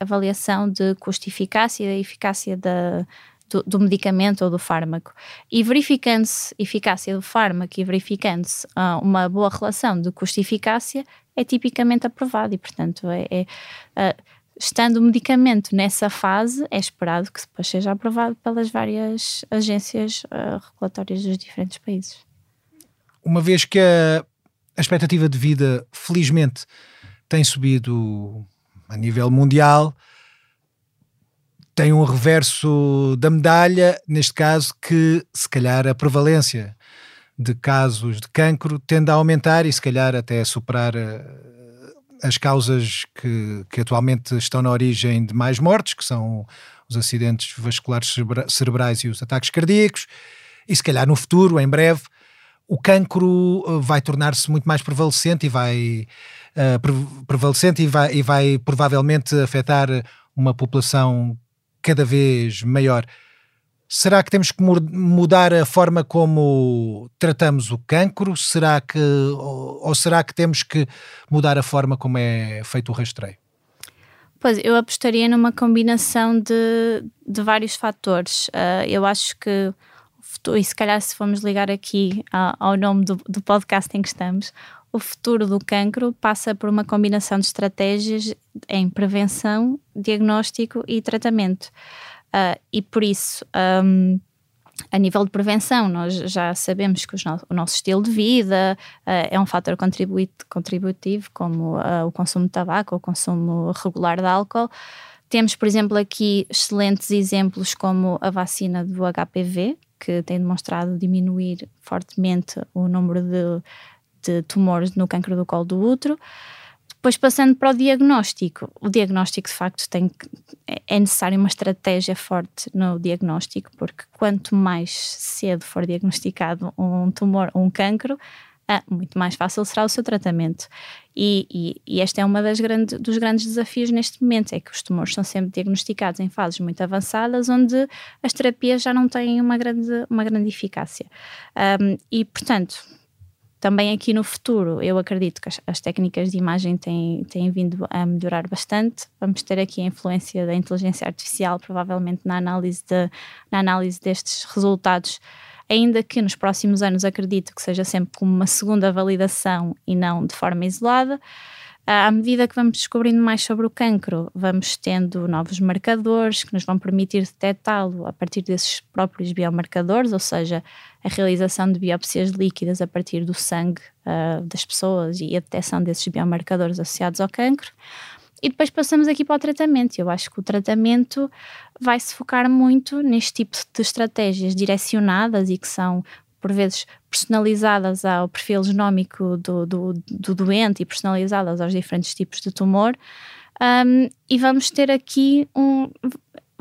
avaliação 0.00 0.68
de 0.68 0.96
custo-eficácia 0.96 1.96
e 1.96 2.00
eficácia 2.00 2.56
da, 2.56 3.06
do, 3.48 3.62
do, 3.64 3.78
medicamento 3.78 4.42
ou 4.44 4.50
do 4.50 4.58
fármaco. 4.58 5.14
E 5.50 5.62
verificando-se 5.62 6.52
eficácia 6.58 7.14
do 7.14 7.22
fármaco 7.22 7.74
e 7.78 7.84
verificando-se 7.84 8.66
uh, 8.76 8.98
uma 9.00 9.28
boa 9.28 9.48
relação 9.48 10.00
de 10.00 10.10
custo-eficácia, 10.10 11.04
é 11.36 11.44
tipicamente 11.44 12.04
aprovado 12.04 12.52
e, 12.52 12.58
portanto, 12.58 13.06
é, 13.08 13.46
é 13.94 14.16
estando 14.62 14.98
o 14.98 15.02
medicamento 15.02 15.74
nessa 15.74 16.08
fase, 16.08 16.64
é 16.70 16.78
esperado 16.78 17.32
que 17.32 17.40
depois 17.40 17.66
seja 17.66 17.90
aprovado 17.90 18.36
pelas 18.36 18.70
várias 18.70 19.44
agências 19.50 20.22
uh, 20.24 20.62
regulatórias 20.70 21.24
dos 21.24 21.36
diferentes 21.36 21.78
países. 21.78 22.18
Uma 23.24 23.40
vez 23.40 23.64
que 23.64 23.80
a, 23.80 24.24
a 24.76 24.80
expectativa 24.80 25.28
de 25.28 25.36
vida, 25.36 25.84
felizmente, 25.90 26.64
tem 27.28 27.42
subido 27.42 28.46
a 28.88 28.96
nível 28.96 29.28
mundial, 29.32 29.96
tem 31.74 31.92
um 31.92 32.04
reverso 32.04 33.16
da 33.18 33.30
medalha, 33.30 34.00
neste 34.06 34.32
caso, 34.32 34.74
que 34.80 35.26
se 35.34 35.48
calhar 35.48 35.88
a 35.88 35.94
prevalência 35.94 36.76
de 37.36 37.52
casos 37.56 38.20
de 38.20 38.28
cancro 38.28 38.78
tende 38.78 39.10
a 39.10 39.14
aumentar 39.14 39.66
e 39.66 39.72
se 39.72 39.82
calhar 39.82 40.14
até 40.14 40.44
superar 40.44 40.94
uh, 40.94 41.51
as 42.22 42.38
causas 42.38 43.04
que, 43.14 43.64
que 43.70 43.80
atualmente 43.80 44.36
estão 44.36 44.62
na 44.62 44.70
origem 44.70 45.26
de 45.26 45.34
mais 45.34 45.58
mortes, 45.58 45.94
que 45.94 46.04
são 46.04 46.46
os 46.88 46.96
acidentes 46.96 47.54
vasculares 47.58 48.14
cerebrais 48.48 49.00
e 49.00 49.08
os 49.08 49.22
ataques 49.22 49.50
cardíacos, 49.50 50.06
e 50.68 50.76
se 50.76 50.82
calhar 50.82 51.06
no 51.06 51.16
futuro, 51.16 51.58
em 51.58 51.68
breve, 51.68 52.02
o 52.68 52.80
cancro 52.80 53.64
eh, 53.66 53.70
vai 53.82 54.00
tornar-se 54.00 54.50
muito 54.50 54.64
mais 54.64 54.80
prevalecente 54.80 55.46
e 55.46 55.48
vai 55.48 56.06
uh, 56.56 57.24
prevalecente 57.26 57.82
e 57.82 57.86
vai, 57.86 58.14
e 58.14 58.22
vai 58.22 58.58
provavelmente 58.58 59.34
afetar 59.40 59.88
uma 60.34 60.54
população 60.54 61.36
cada 61.82 62.04
vez 62.04 62.62
maior. 62.62 63.04
Será 63.94 64.22
que 64.22 64.30
temos 64.30 64.50
que 64.50 64.62
mudar 64.62 65.52
a 65.52 65.66
forma 65.66 66.02
como 66.02 67.10
tratamos 67.18 67.70
o 67.70 67.76
cancro? 67.76 68.34
Será 68.34 68.80
que, 68.80 68.98
ou, 68.98 69.86
ou 69.86 69.94
será 69.94 70.24
que 70.24 70.34
temos 70.34 70.62
que 70.62 70.86
mudar 71.30 71.58
a 71.58 71.62
forma 71.62 71.94
como 71.94 72.16
é 72.16 72.62
feito 72.64 72.88
o 72.88 72.94
rastreio? 72.94 73.36
Pois, 74.40 74.58
eu 74.64 74.74
apostaria 74.76 75.28
numa 75.28 75.52
combinação 75.52 76.40
de, 76.40 77.04
de 77.28 77.42
vários 77.42 77.76
fatores. 77.76 78.48
Uh, 78.48 78.88
eu 78.88 79.04
acho 79.04 79.36
que, 79.38 79.74
e 80.56 80.64
se 80.64 80.74
calhar 80.74 80.98
se 81.02 81.14
formos 81.14 81.40
ligar 81.40 81.70
aqui 81.70 82.24
ao, 82.58 82.78
nome 82.78 83.04
do, 83.04 83.16
do 83.28 83.42
podcast 83.42 83.94
em 83.94 84.00
que 84.00 84.08
estamos, 84.08 84.54
o 84.90 84.98
futuro 84.98 85.46
do 85.46 85.58
cancro 85.58 86.14
passa 86.14 86.54
por 86.54 86.70
uma 86.70 86.82
combinação 86.82 87.38
de 87.38 87.44
estratégias 87.44 88.34
em 88.70 88.88
prevenção, 88.88 89.78
diagnóstico 89.94 90.82
e 90.88 91.02
tratamento. 91.02 91.70
Uh, 92.34 92.58
e 92.72 92.80
por 92.80 93.04
isso, 93.04 93.44
um, 93.84 94.18
a 94.90 94.98
nível 94.98 95.24
de 95.24 95.30
prevenção, 95.30 95.88
nós 95.88 96.14
já 96.14 96.54
sabemos 96.54 97.04
que 97.04 97.14
no, 97.14 97.40
o 97.50 97.54
nosso 97.54 97.74
estilo 97.74 98.02
de 98.02 98.10
vida 98.10 98.76
uh, 99.06 99.28
é 99.30 99.38
um 99.38 99.46
fator 99.46 99.76
contributivo, 100.48 101.30
como 101.32 101.76
uh, 101.76 102.06
o 102.06 102.12
consumo 102.12 102.46
de 102.46 102.52
tabaco, 102.52 102.96
o 102.96 103.00
consumo 103.00 103.72
regular 103.72 104.18
de 104.18 104.26
álcool. 104.26 104.70
Temos, 105.28 105.54
por 105.56 105.66
exemplo, 105.66 105.96
aqui 105.96 106.46
excelentes 106.50 107.10
exemplos 107.10 107.74
como 107.74 108.18
a 108.20 108.30
vacina 108.30 108.84
do 108.84 109.02
HPV, 109.04 109.78
que 109.98 110.22
tem 110.22 110.38
demonstrado 110.38 110.98
diminuir 110.98 111.68
fortemente 111.80 112.60
o 112.74 112.88
número 112.88 113.22
de, 113.22 113.62
de 114.20 114.42
tumores 114.42 114.94
no 114.94 115.06
câncer 115.06 115.36
do 115.36 115.46
colo 115.46 115.64
do 115.64 115.80
útero. 115.80 116.18
Depois, 117.02 117.16
passando 117.16 117.56
para 117.56 117.70
o 117.70 117.74
diagnóstico, 117.74 118.70
o 118.80 118.88
diagnóstico 118.88 119.48
de 119.48 119.54
facto 119.54 119.88
tem 119.90 120.08
que, 120.08 120.30
é 120.86 121.00
necessário 121.00 121.36
uma 121.36 121.48
estratégia 121.48 122.14
forte 122.14 122.70
no 122.72 122.96
diagnóstico, 122.96 123.72
porque 123.76 124.04
quanto 124.12 124.54
mais 124.54 124.92
cedo 124.92 125.64
for 125.64 125.84
diagnosticado 125.84 126.72
um 126.78 127.10
tumor 127.10 127.50
ou 127.54 127.64
um 127.64 127.70
cancro, 127.70 128.16
ah, 128.68 128.84
muito 128.88 129.18
mais 129.18 129.34
fácil 129.34 129.64
será 129.64 129.84
o 129.84 129.88
seu 129.88 130.04
tratamento. 130.04 130.68
E, 131.16 131.44
e, 131.50 131.82
e 131.84 132.00
este 132.00 132.20
é 132.20 132.24
um 132.24 132.32
grande, 132.32 132.96
dos 132.98 133.18
grandes 133.18 133.46
desafios 133.46 133.90
neste 133.90 134.22
momento, 134.22 134.52
é 134.52 134.60
que 134.60 134.70
os 134.70 134.80
tumores 134.80 135.12
são 135.12 135.24
sempre 135.24 135.50
diagnosticados 135.50 136.20
em 136.20 136.28
fases 136.28 136.60
muito 136.60 136.80
avançadas, 136.82 137.48
onde 137.48 137.88
as 138.22 138.32
terapias 138.32 138.80
já 138.80 138.94
não 138.94 139.08
têm 139.08 139.40
uma 139.40 139.58
grande, 139.58 140.06
uma 140.08 140.22
grande 140.22 140.48
eficácia. 140.48 141.06
Um, 141.80 141.98
e, 142.12 142.24
portanto, 142.24 142.76
também 143.62 143.92
aqui 143.92 144.12
no 144.12 144.24
futuro, 144.24 144.82
eu 144.82 144.98
acredito 144.98 145.40
que 145.40 145.48
as, 145.48 145.60
as, 145.64 145.80
técnicas 145.80 146.32
de 146.32 146.36
imagem 146.36 146.76
têm, 146.76 147.22
têm 147.30 147.48
vindo 147.48 147.86
a 147.88 148.04
melhorar 148.04 148.48
bastante. 148.48 149.06
Vamos 149.20 149.40
ter 149.44 149.56
aqui 149.56 149.80
a 149.80 149.84
influência 149.84 150.44
da 150.44 150.52
inteligência 150.52 151.06
artificial, 151.06 151.60
provavelmente 151.60 152.22
na 152.24 152.38
análise, 152.38 152.82
de, 152.84 153.08
na 153.52 153.60
análise 153.60 154.00
destes 154.00 154.42
resultados, 154.52 155.20
ainda 155.70 156.02
que 156.02 156.20
nos 156.20 156.34
próximos 156.34 156.82
anos 156.82 157.04
acredito 157.04 157.54
que 157.54 157.62
seja 157.62 157.84
sempre 157.84 158.10
como 158.18 158.34
uma 158.34 158.48
segunda 158.48 158.90
validação 158.90 159.76
e 159.86 159.94
não 159.94 160.26
de 160.26 160.34
forma 160.34 160.66
isolada. 160.66 161.20
À 161.84 162.12
medida 162.12 162.46
que 162.46 162.54
vamos 162.54 162.78
descobrindo 162.78 163.20
mais 163.20 163.42
sobre 163.42 163.66
o 163.66 163.70
cancro, 163.70 164.30
vamos 164.32 164.76
tendo 164.76 165.26
novos 165.26 165.58
marcadores 165.58 166.44
que 166.44 166.52
nos 166.52 166.64
vão 166.64 166.78
permitir 166.78 167.22
detectá-lo 167.22 168.06
a 168.06 168.12
partir 168.12 168.40
desses 168.40 168.80
próprios 168.92 169.32
biomarcadores, 169.32 170.12
ou 170.12 170.20
seja, 170.20 170.62
a 171.02 171.08
realização 171.08 171.70
de 171.72 171.80
biópsias 171.80 172.30
líquidas 172.30 172.80
a 172.80 172.86
partir 172.86 173.24
do 173.24 173.34
sangue 173.34 173.82
uh, 174.06 174.40
das 174.42 174.64
pessoas 174.64 175.20
e 175.20 175.36
a 175.36 175.40
detecção 175.40 175.82
desses 175.82 176.06
biomarcadores 176.06 176.78
associados 176.78 177.20
ao 177.20 177.28
cancro. 177.28 177.72
E 178.40 178.48
depois 178.48 178.70
passamos 178.70 179.06
aqui 179.06 179.24
para 179.24 179.36
o 179.36 179.38
tratamento. 179.38 179.98
Eu 179.98 180.10
acho 180.10 180.28
que 180.28 180.40
o 180.40 180.42
tratamento 180.42 181.30
vai 181.80 181.98
se 182.00 182.12
focar 182.12 182.50
muito 182.50 183.00
neste 183.00 183.32
tipo 183.34 183.56
de 183.56 183.82
estratégias 183.82 184.54
direcionadas 184.54 185.48
e 185.48 185.56
que 185.56 185.68
são 185.68 186.04
por 186.42 186.52
vezes 186.52 186.86
personalizadas 187.08 188.04
ao 188.04 188.28
perfil 188.28 188.64
genómico 188.64 189.36
do, 189.38 189.64
do, 189.64 189.94
do 190.10 190.34
doente 190.34 190.82
e 190.82 190.84
personalizadas 190.84 191.60
aos 191.60 191.72
diferentes 191.72 192.14
tipos 192.14 192.40
de 192.40 192.50
tumor. 192.50 192.94
Um, 193.60 194.10
e 194.28 194.36
vamos 194.36 194.70
ter 194.70 194.90
aqui 194.90 195.48
um. 195.56 195.88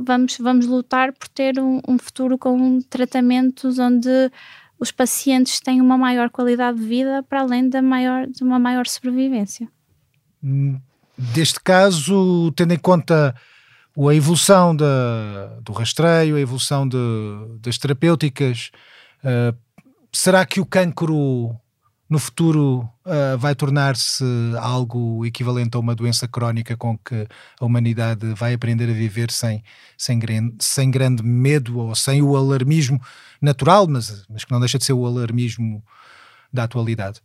Vamos, 0.03 0.38
vamos 0.39 0.65
lutar 0.65 1.13
por 1.13 1.27
ter 1.27 1.59
um, 1.59 1.79
um 1.88 1.97
futuro 1.97 2.38
com 2.38 2.79
tratamentos 2.89 3.77
onde 3.77 4.32
os 4.79 4.91
pacientes 4.91 5.59
têm 5.59 5.79
uma 5.79 5.97
maior 5.97 6.29
qualidade 6.29 6.79
de 6.79 6.86
vida 6.86 7.21
para 7.23 7.41
além 7.41 7.69
da 7.69 7.84
maior, 7.84 8.25
de 8.25 8.43
uma 8.43 8.57
maior 8.57 8.88
sobrevivência. 8.88 9.67
Deste 11.17 11.59
caso, 11.59 12.51
tendo 12.55 12.73
em 12.73 12.79
conta 12.79 13.36
a 13.95 14.15
evolução 14.15 14.75
da, 14.75 15.59
do 15.61 15.71
rastreio, 15.71 16.36
a 16.36 16.39
evolução 16.39 16.88
de, 16.88 16.97
das 17.61 17.77
terapêuticas, 17.77 18.71
uh, 19.23 19.55
será 20.12 20.45
que 20.45 20.59
o 20.59 20.66
cancro 20.66 21.55
no 22.09 22.20
futuro 22.20 22.82
uh, 23.05 23.38
vai 23.38 23.55
tornar-se 23.55 24.26
algo 24.59 25.26
equivalente 25.26 25.78
a 25.78 25.80
uma 25.80 25.95
doença 25.95 26.28
crónica 26.28 26.76
com 26.76 26.97
que 26.97 27.26
a 27.57 27.66
humanidade 27.66 28.34
vai 28.34 28.53
aprender 28.53 28.89
a 28.89 28.93
viver 28.93 29.32
sem, 29.32 29.64
sem, 29.97 30.20
grande, 30.20 30.55
sem 30.59 30.91
grande 30.91 31.24
medo 31.24 31.80
ou 31.80 31.95
sem 31.95 32.22
o 32.22 32.36
alarmismo 32.36 33.01
natural, 33.41 33.88
mas, 33.88 34.26
mas 34.30 34.43
que 34.43 34.51
não 34.51 34.59
deixa 34.59 34.78
de 34.78 34.84
ser 34.84 34.91
o 34.91 35.05
alarmismo 35.05 35.82
da 36.51 36.66
atualidade? 36.66 37.22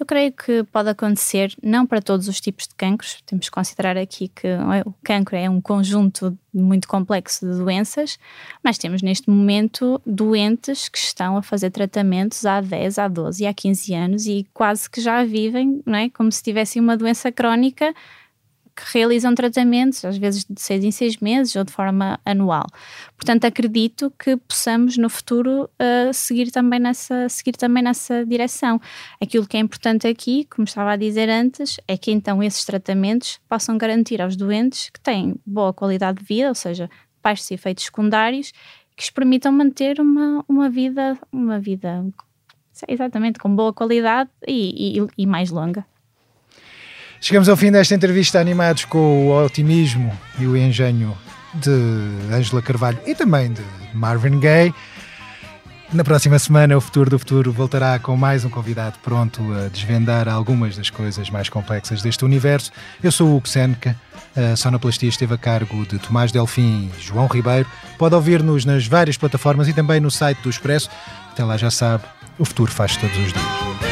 Eu 0.00 0.06
creio 0.06 0.32
que 0.32 0.64
pode 0.64 0.88
acontecer, 0.88 1.54
não 1.62 1.86
para 1.86 2.00
todos 2.00 2.26
os 2.26 2.40
tipos 2.40 2.66
de 2.66 2.74
cancros, 2.74 3.20
temos 3.26 3.50
que 3.50 3.50
considerar 3.50 3.98
aqui 3.98 4.28
que 4.28 4.48
o 4.86 4.94
cancro 5.04 5.36
é 5.36 5.48
um 5.48 5.60
conjunto 5.60 6.38
muito 6.54 6.88
complexo 6.88 7.46
de 7.46 7.58
doenças, 7.58 8.18
mas 8.64 8.78
temos 8.78 9.02
neste 9.02 9.28
momento 9.28 10.00
doentes 10.06 10.88
que 10.88 10.96
estão 10.96 11.36
a 11.36 11.42
fazer 11.42 11.70
tratamentos 11.70 12.46
há 12.46 12.62
10, 12.62 12.98
há 12.98 13.08
12 13.08 13.44
e 13.44 13.46
há 13.46 13.52
15 13.52 13.94
anos 13.94 14.26
e 14.26 14.46
quase 14.54 14.88
que 14.88 15.02
já 15.02 15.22
vivem, 15.22 15.82
não 15.84 15.98
é? 15.98 16.08
como 16.08 16.32
se 16.32 16.42
tivessem 16.42 16.80
uma 16.80 16.96
doença 16.96 17.30
crónica 17.30 17.94
que 18.74 18.82
realizam 18.92 19.34
tratamentos, 19.34 20.04
às 20.04 20.16
vezes 20.16 20.44
de 20.48 20.60
seis 20.60 20.84
em 20.84 20.90
seis 20.90 21.16
meses 21.18 21.54
ou 21.56 21.64
de 21.64 21.72
forma 21.72 22.18
anual. 22.24 22.66
Portanto, 23.16 23.44
acredito 23.44 24.12
que 24.18 24.36
possamos 24.36 24.96
no 24.96 25.10
futuro 25.10 25.64
uh, 25.64 26.12
seguir, 26.12 26.50
também 26.50 26.80
nessa, 26.80 27.28
seguir 27.28 27.52
também 27.52 27.82
nessa 27.82 28.24
direção. 28.24 28.80
Aquilo 29.20 29.46
que 29.46 29.56
é 29.56 29.60
importante 29.60 30.06
aqui, 30.06 30.46
como 30.50 30.64
estava 30.64 30.92
a 30.92 30.96
dizer 30.96 31.28
antes, 31.28 31.76
é 31.86 31.96
que 31.96 32.10
então 32.10 32.42
esses 32.42 32.64
tratamentos 32.64 33.40
possam 33.48 33.76
garantir 33.76 34.22
aos 34.22 34.36
doentes 34.36 34.90
que 34.90 35.00
têm 35.00 35.36
boa 35.44 35.72
qualidade 35.72 36.18
de 36.18 36.24
vida, 36.24 36.48
ou 36.48 36.54
seja, 36.54 36.88
baixos 37.22 37.50
efeitos 37.50 37.84
secundários, 37.84 38.52
que 38.96 39.02
os 39.02 39.10
permitam 39.10 39.52
manter 39.52 40.00
uma, 40.00 40.44
uma 40.48 40.68
vida, 40.68 41.18
uma 41.32 41.58
vida 41.58 42.04
exatamente 42.88 43.38
com 43.38 43.54
boa 43.54 43.72
qualidade 43.72 44.30
e, 44.46 44.98
e, 44.98 45.06
e 45.18 45.26
mais 45.26 45.50
longa. 45.50 45.84
Chegamos 47.22 47.50
ao 47.50 47.56
fim 47.56 47.70
desta 47.70 47.94
entrevista 47.94 48.40
animados 48.40 48.86
com 48.86 49.26
o 49.26 49.44
otimismo 49.44 50.10
e 50.38 50.46
o 50.46 50.56
engenho 50.56 51.16
de 51.54 51.70
Ângela 52.32 52.62
Carvalho 52.62 52.98
e 53.06 53.14
também 53.14 53.52
de 53.52 53.62
Marvin 53.92 54.40
Gaye. 54.40 54.74
Na 55.92 56.02
próxima 56.02 56.38
semana, 56.38 56.76
o 56.76 56.80
Futuro 56.80 57.10
do 57.10 57.18
Futuro 57.18 57.52
voltará 57.52 57.98
com 57.98 58.16
mais 58.16 58.44
um 58.44 58.48
convidado 58.48 58.98
pronto 59.02 59.42
a 59.52 59.68
desvendar 59.68 60.28
algumas 60.28 60.76
das 60.76 60.88
coisas 60.88 61.28
mais 61.28 61.50
complexas 61.50 62.00
deste 62.00 62.24
universo. 62.24 62.72
Eu 63.02 63.12
sou 63.12 63.28
o 63.28 63.36
Hugo 63.36 63.48
Seneca, 63.48 63.94
a 64.34 64.56
sonoplastia 64.56 65.08
esteve 65.08 65.34
a 65.34 65.38
cargo 65.38 65.84
de 65.84 65.98
Tomás 65.98 66.32
Delfim 66.32 66.90
e 66.96 67.02
João 67.02 67.26
Ribeiro. 67.26 67.68
Pode 67.98 68.14
ouvir-nos 68.14 68.64
nas 68.64 68.86
várias 68.86 69.18
plataformas 69.18 69.68
e 69.68 69.74
também 69.74 70.00
no 70.00 70.10
site 70.10 70.40
do 70.40 70.48
Expresso. 70.48 70.88
Até 71.30 71.44
lá 71.44 71.58
já 71.58 71.70
sabe, 71.70 72.04
o 72.38 72.46
futuro 72.46 72.72
faz 72.72 72.96
todos 72.96 73.16
os 73.18 73.32
dias. 73.32 73.89